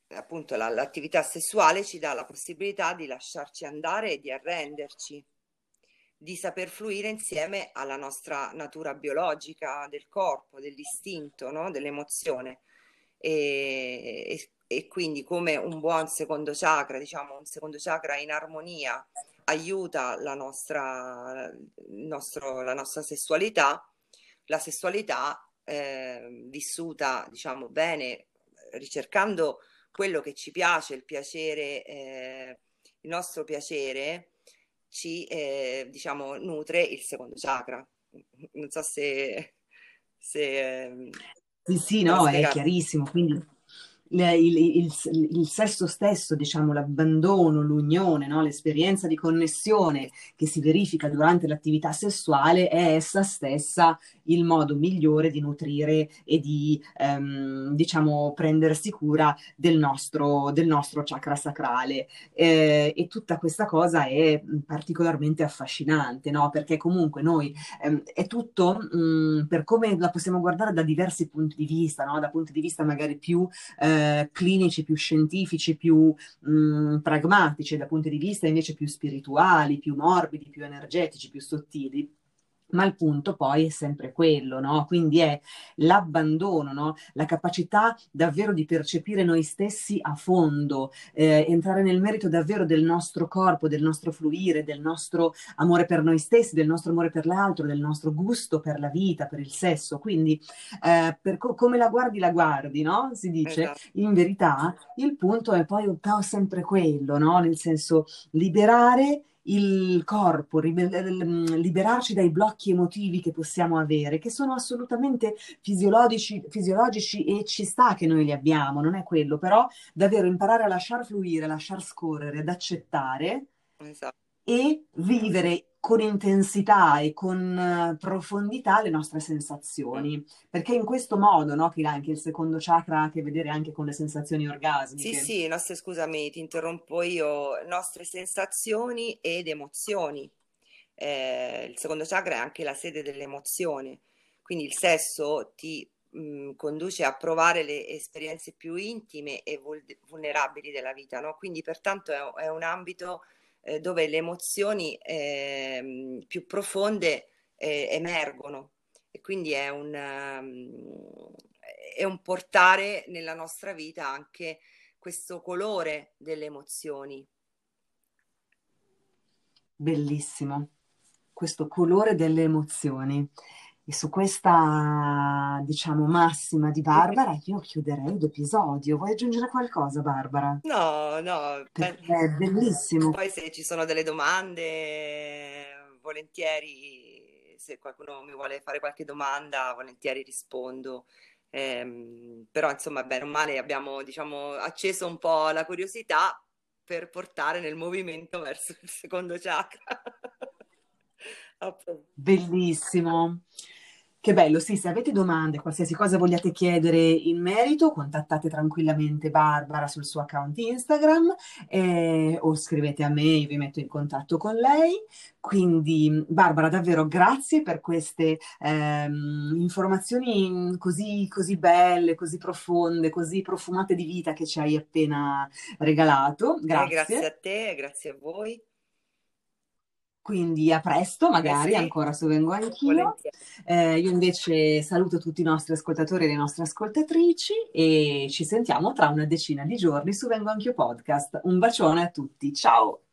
appunto 0.09 0.57
la, 0.57 0.69
l'attività 0.69 1.23
sessuale 1.23 1.85
ci 1.85 1.99
dà 1.99 2.13
la 2.13 2.25
possibilità 2.25 2.95
di 2.95 3.07
lasciarci 3.07 3.65
andare 3.65 4.13
e 4.13 4.21
di 4.21 4.31
arrenderci 4.31 5.25
di 6.25 6.37
saper 6.37 6.69
fluire 6.69 7.09
insieme 7.09 7.69
alla 7.75 7.97
nostra 7.97 8.51
natura 8.53 8.95
biologica 8.95 9.87
del 9.91 10.07
corpo, 10.09 10.59
dell'istinto, 10.59 11.51
no? 11.51 11.71
dell'emozione. 11.71 12.61
E, 13.19 14.25
e, 14.27 14.51
e, 14.67 14.87
quindi 14.89 15.23
come 15.23 15.57
un 15.57 15.81
buon 15.81 16.09
secondo 16.09 16.53
chakra, 16.55 16.99
diciamo 16.99 17.37
un 17.37 17.45
secondo 17.45 17.77
chakra 17.79 18.17
in 18.17 18.31
armonia, 18.31 19.07
aiuta 19.45 20.17
la 20.17 20.35
nostra, 20.35 21.53
nostro, 21.89 22.63
la 22.63 22.75
nostra 22.75 23.03
sessualità, 23.03 23.87
la 24.47 24.59
sessualità 24.59 25.47
eh, 25.65 26.47
vissuta 26.47 27.27
diciamo 27.31 27.69
bene, 27.69 28.29
ricercando 28.73 29.61
quello 29.95 30.21
che 30.21 30.35
ci 30.35 30.51
piace, 30.51 30.95
il 30.95 31.05
piacere, 31.05 31.85
eh, 31.85 32.59
il 33.03 33.09
nostro 33.09 33.45
piacere, 33.45 34.33
ci 34.89 35.25
eh, 35.27 35.87
diciamo 35.89 36.37
nutre 36.37 36.83
il 36.83 36.99
secondo 37.01 37.35
chakra. 37.37 37.87
Non 38.55 38.71
so 38.71 38.83
se... 38.83 39.55
se 40.19 41.11
sì, 41.63 41.79
sì, 41.79 42.03
no, 42.03 42.29
è 42.29 42.49
chiarissimo. 42.49 43.09
Quindi 43.09 43.41
il, 44.11 44.57
il, 44.57 44.93
il, 45.33 45.47
sesso 45.47 45.87
stesso, 45.87 46.37
diciamo, 46.37 46.73
l'abbandono, 46.73 47.63
l'unione, 47.63 48.27
no? 48.27 48.43
l'esperienza 48.43 49.07
di 49.07 49.17
connessione 49.17 50.11
che 50.37 50.47
si 50.47 50.61
verifica 50.61 51.09
durante 51.09 51.47
l'attività 51.47 51.93
sessuale 51.93 52.69
è 52.69 52.95
essa 52.95 53.23
stessa 53.23 53.99
il 54.25 54.45
modo 54.45 54.77
migliore 54.77 55.31
di 55.31 55.41
nutrire 55.41 56.09
e 56.25 56.39
di, 56.39 56.81
ehm, 56.97 57.75
diciamo, 57.75 58.33
prendersi 58.35 58.91
cura 58.91 59.35
del 59.57 59.79
nostro, 59.79 60.51
del 60.53 60.67
nostro 60.67 61.03
chakra 61.03 61.37
sacrale. 61.37 62.07
Eh, 62.35 62.93
e 62.95 63.07
tutta 63.07 63.39
questa 63.39 63.65
cosa 63.65 64.05
è 64.07 64.43
particolarmente 64.67 65.43
affascinante, 65.43 66.31
no? 66.31 66.51
Perché 66.51 66.77
comunque 66.77 67.23
noi 67.23 67.55
ehm, 67.83 68.03
è 68.13 68.27
tutto 68.27 68.79
mh, 68.91 68.99
mm, 68.99 69.47
per 69.47 69.65
come 69.65 69.97
la 69.99 70.11
possiamo 70.11 70.41
guardare 70.41 70.73
da 70.73 70.83
diversi 70.83 71.29
punti 71.29 71.57
di 71.57 71.67
vista, 71.67 72.05
no? 72.05 72.21
Da 72.21 72.31
punti 72.31 72.53
di 72.53 72.61
vista 72.61 72.85
magari 72.85 73.17
più 73.17 73.49
eh, 73.81 73.94
clinici, 74.33 74.85
più 74.85 74.95
scientifici, 74.97 75.77
più 75.77 76.15
mh, 76.41 76.99
pragmatici, 76.99 77.77
da 77.77 77.87
punti 77.87 78.11
di 78.11 78.19
vista 78.19 78.47
invece 78.47 78.75
più 78.75 78.87
spirituali, 78.87 79.79
più 79.79 79.95
morbidi, 79.95 80.51
più 80.51 80.65
energetici, 80.65 81.31
più 81.31 81.41
sottili 81.41 82.11
ma 82.75 82.85
il 82.85 82.95
punto 82.95 83.35
poi 83.35 83.67
è 83.67 83.69
sempre 83.71 84.13
quello, 84.13 84.61
no? 84.61 84.85
Quindi 84.87 85.21
è 85.21 85.41
l'abbandono, 85.77 86.73
no? 86.73 86.95
La 87.15 87.25
capacità 87.25 87.97
davvero 88.11 88.53
di 88.53 88.65
percepire 88.65 89.25
noi 89.25 89.43
stessi 89.43 89.99
a 90.01 90.15
fondo, 90.15 90.93
eh, 91.13 91.47
entrare 91.49 91.83
nel 91.83 92.01
merito 92.01 92.29
davvero 92.29 92.65
del 92.65 92.83
nostro 92.83 93.27
corpo, 93.27 93.69
del 93.69 93.83
nostro 93.83 94.13
fluire, 94.13 94.65
del 94.65 94.81
nostro 94.81 95.35
amore 95.57 95.87
per 95.87 96.03
noi 96.03 96.19
stessi, 96.19 96.55
del 96.55 96.67
nostro 96.67 96.93
amore 96.93 97.11
per 97.11 97.27
l'altro, 97.27 97.67
del 97.67 97.81
nostro 97.81 98.13
gusto 98.13 98.61
per 98.61 98.79
la 98.79 98.89
vita, 98.89 99.27
per 99.27 99.41
il 99.41 99.51
sesso. 99.51 99.99
Quindi 99.99 100.41
eh, 100.83 101.17
per 101.21 101.39
co- 101.39 101.55
come 101.55 101.77
la 101.79 101.89
guardi, 101.89 102.19
la 102.19 102.31
guardi, 102.31 102.83
no? 102.83 103.11
Si 103.15 103.31
dice. 103.31 103.63
Esatto. 103.63 103.81
In 103.95 104.13
verità 104.13 104.75
il 104.97 105.17
punto 105.17 105.53
è 105.53 105.65
poi 105.65 105.87
un 105.87 105.99
po' 105.99 106.21
sempre 106.21 106.63
quello, 106.63 107.19
no? 107.19 107.39
Nel 107.39 107.57
senso 107.57 108.05
liberare 108.31 109.23
il 109.45 110.05
corpo, 110.05 110.61
liberarci 110.61 112.15
dai 112.15 112.31
blocchi 112.31 112.71
emotivi 112.71 113.21
che 113.21 113.33
possiamo 113.33 113.79
avere, 113.79 114.19
che 114.19 114.31
sono 114.31 114.55
assolutamente 114.55 115.35
fisiologici, 115.61 116.43
fisiologici 116.49 117.25
e 117.25 117.45
ci 117.45 117.65
sta 117.65 117.95
che 117.95 118.07
noi 118.07 118.25
li 118.25 118.33
abbiamo, 118.33 118.81
non 118.81 118.95
è 118.95 119.03
quello, 119.03 119.39
però 119.39 119.67
davvero 119.93 120.27
imparare 120.27 120.65
a 120.65 120.69
lasciar 120.69 121.05
fluire, 121.05 121.47
lasciar 121.47 121.83
scorrere, 121.83 122.41
ad 122.41 122.49
accettare 122.49 123.47
esatto. 123.77 124.17
e 124.45 124.85
vivere 124.95 125.74
con 125.85 126.01
intensità 126.01 126.99
e 127.01 127.13
con 127.13 127.59
eh, 127.59 127.99
profondità 128.01 128.81
le 128.81 128.89
nostre 128.89 129.21
sensazioni, 129.21 130.25
perché 130.49 130.73
in 130.73 130.83
questo 130.83 131.19
modo, 131.19 131.55
no, 131.55 131.69
che 131.69 131.87
anche 131.87 132.13
il 132.13 132.19
secondo 132.19 132.57
chakra 132.59 133.01
ha 133.01 133.03
a 133.03 133.11
che 133.11 133.21
vedere 133.21 133.51
anche 133.51 133.71
con 133.71 133.85
le 133.85 133.93
sensazioni 133.93 134.49
orgasmiche. 134.49 135.15
Sì, 135.15 135.23
sì, 135.23 135.47
nostre, 135.47 135.75
scusami, 135.75 136.31
ti 136.31 136.39
interrompo 136.39 137.03
io, 137.03 137.63
nostre 137.67 138.05
sensazioni 138.05 139.19
ed 139.21 139.47
emozioni. 139.47 140.27
Eh, 140.95 141.67
il 141.69 141.77
secondo 141.77 142.05
chakra 142.07 142.37
è 142.37 142.39
anche 142.39 142.65
la 142.65 142.73
sede 142.73 143.03
delle 143.03 143.25
emozioni, 143.25 144.01
quindi 144.41 144.65
il 144.65 144.73
sesso 144.73 145.53
ti 145.55 145.87
mh, 146.13 146.19
mm, 146.19 146.51
conduce 146.57 147.05
a 147.05 147.15
provare 147.15 147.63
le 147.63 147.87
esperienze 147.89 148.53
più 148.53 148.77
intime 148.77 149.43
e 149.43 149.61
vulnerabili 150.09 150.71
della 150.71 150.95
vita, 150.95 151.21
no? 151.21 151.37
Quindi 151.37 151.61
pertanto 151.61 152.11
è, 152.11 152.45
è 152.45 152.49
un 152.49 152.63
ambito 152.63 153.21
eh, 153.65 153.81
dove 153.81 154.07
le 154.07 154.19
emozioni 154.19 154.95
eh, 154.97 156.23
più 156.27 156.47
profonde 156.47 157.29
eh, 157.57 157.89
emergono 157.91 158.73
e 159.11 159.21
quindi 159.21 159.53
è 159.53 159.69
un, 159.71 159.95
um, 159.95 161.35
è 161.97 162.05
un 162.05 162.21
portare 162.21 163.05
nella 163.09 163.35
nostra 163.35 163.73
vita 163.73 164.09
anche 164.09 164.59
questo 164.99 165.41
colore 165.41 166.15
delle 166.19 166.47
emozioni. 166.47 167.27
Bellissimo, 169.77 170.69
questo 171.33 171.69
colore 171.69 172.15
delle 172.15 172.43
emozioni. 172.43 173.29
E 173.87 173.93
su 173.93 174.09
questa, 174.09 175.61
diciamo, 175.63 176.07
massima 176.07 176.71
di 176.71 176.81
Barbara, 176.81 177.39
io 177.45 177.59
chiuderei 177.59 178.19
l'episodio. 178.19 178.97
Vuoi 178.97 179.13
aggiungere 179.13 179.49
qualcosa, 179.51 180.01
Barbara? 180.01 180.59
No, 180.63 181.21
no, 181.21 181.63
Perché 181.71 182.15
è 182.15 182.29
bellissimo. 182.31 183.11
Poi 183.11 183.29
se 183.29 183.51
ci 183.51 183.63
sono 183.63 183.85
delle 183.85 184.03
domande, 184.03 185.99
volentieri, 186.01 187.55
se 187.59 187.79
qualcuno 187.79 188.23
mi 188.23 188.33
vuole 188.33 188.63
fare 188.63 188.81
qualche 188.81 189.05
domanda, 189.05 189.75
volentieri 189.75 190.23
rispondo. 190.23 191.05
Eh, 191.51 192.47
però, 192.51 192.71
insomma, 192.71 193.05
bene 193.05 193.25
o 193.25 193.27
male 193.27 193.59
abbiamo, 193.59 194.03
diciamo, 194.03 194.53
acceso 194.53 195.07
un 195.07 195.19
po' 195.19 195.51
la 195.51 195.67
curiosità 195.67 196.43
per 196.83 197.11
portare 197.11 197.61
nel 197.61 197.75
movimento 197.75 198.41
verso 198.41 198.75
il 198.81 198.89
secondo 198.89 199.37
chakra. 199.39 199.85
Bellissimo. 202.13 203.41
Che 204.25 204.33
bello, 204.33 204.59
sì, 204.59 204.79
se 204.79 204.89
avete 204.89 205.13
domande, 205.13 205.61
qualsiasi 205.61 205.93
cosa 205.93 206.17
vogliate 206.17 206.51
chiedere 206.51 206.99
in 206.99 207.43
merito, 207.43 207.93
contattate 207.93 208.49
tranquillamente 208.49 209.29
Barbara 209.29 209.87
sul 209.87 210.07
suo 210.07 210.23
account 210.23 210.57
Instagram 210.57 211.35
eh, 211.69 212.39
o 212.41 212.55
scrivete 212.55 213.05
a 213.05 213.11
me, 213.11 213.21
io 213.21 213.47
vi 213.49 213.59
metto 213.59 213.81
in 213.81 213.87
contatto 213.87 214.39
con 214.39 214.55
lei. 214.55 214.95
Quindi 215.39 216.25
Barbara, 216.27 216.71
davvero 216.71 217.07
grazie 217.07 217.61
per 217.61 217.83
queste 217.83 218.39
ehm, 218.61 219.59
informazioni 219.59 220.75
così, 220.79 221.29
così 221.29 221.59
belle, 221.59 222.15
così 222.15 222.39
profonde, 222.39 223.11
così 223.11 223.43
profumate 223.43 223.95
di 223.95 224.07
vita 224.07 224.33
che 224.33 224.47
ci 224.47 224.59
hai 224.59 224.75
appena 224.75 225.47
regalato. 225.77 226.59
Grazie. 226.63 226.87
Eh, 226.87 226.95
grazie 226.95 227.27
a 227.27 227.39
te, 227.39 227.75
grazie 227.75 228.11
a 228.13 228.17
voi. 228.19 228.59
Quindi 230.25 230.73
a 230.73 230.81
presto, 230.81 231.29
magari 231.29 231.73
eh 231.73 231.75
sì. 231.75 231.81
ancora 231.83 232.15
se 232.15 232.27
vengo 232.27 232.53
anch'io. 232.53 233.15
Eh, 233.67 233.99
io 233.99 234.11
invece 234.11 234.81
saluto 234.81 235.19
tutti 235.19 235.43
i 235.43 235.45
nostri 235.45 235.75
ascoltatori 235.75 236.25
e 236.25 236.29
le 236.29 236.35
nostre 236.35 236.63
ascoltatrici 236.63 237.53
e 237.71 238.27
ci 238.31 238.47
sentiamo 238.47 238.95
tra 238.95 239.09
una 239.09 239.27
decina 239.27 239.67
di 239.67 239.77
giorni 239.77 240.15
su 240.15 240.27
Vengo 240.27 240.49
Anch'io 240.49 240.73
Podcast. 240.73 241.41
Un 241.43 241.59
bacione 241.59 242.05
a 242.05 242.09
tutti, 242.09 242.55
ciao! 242.55 243.04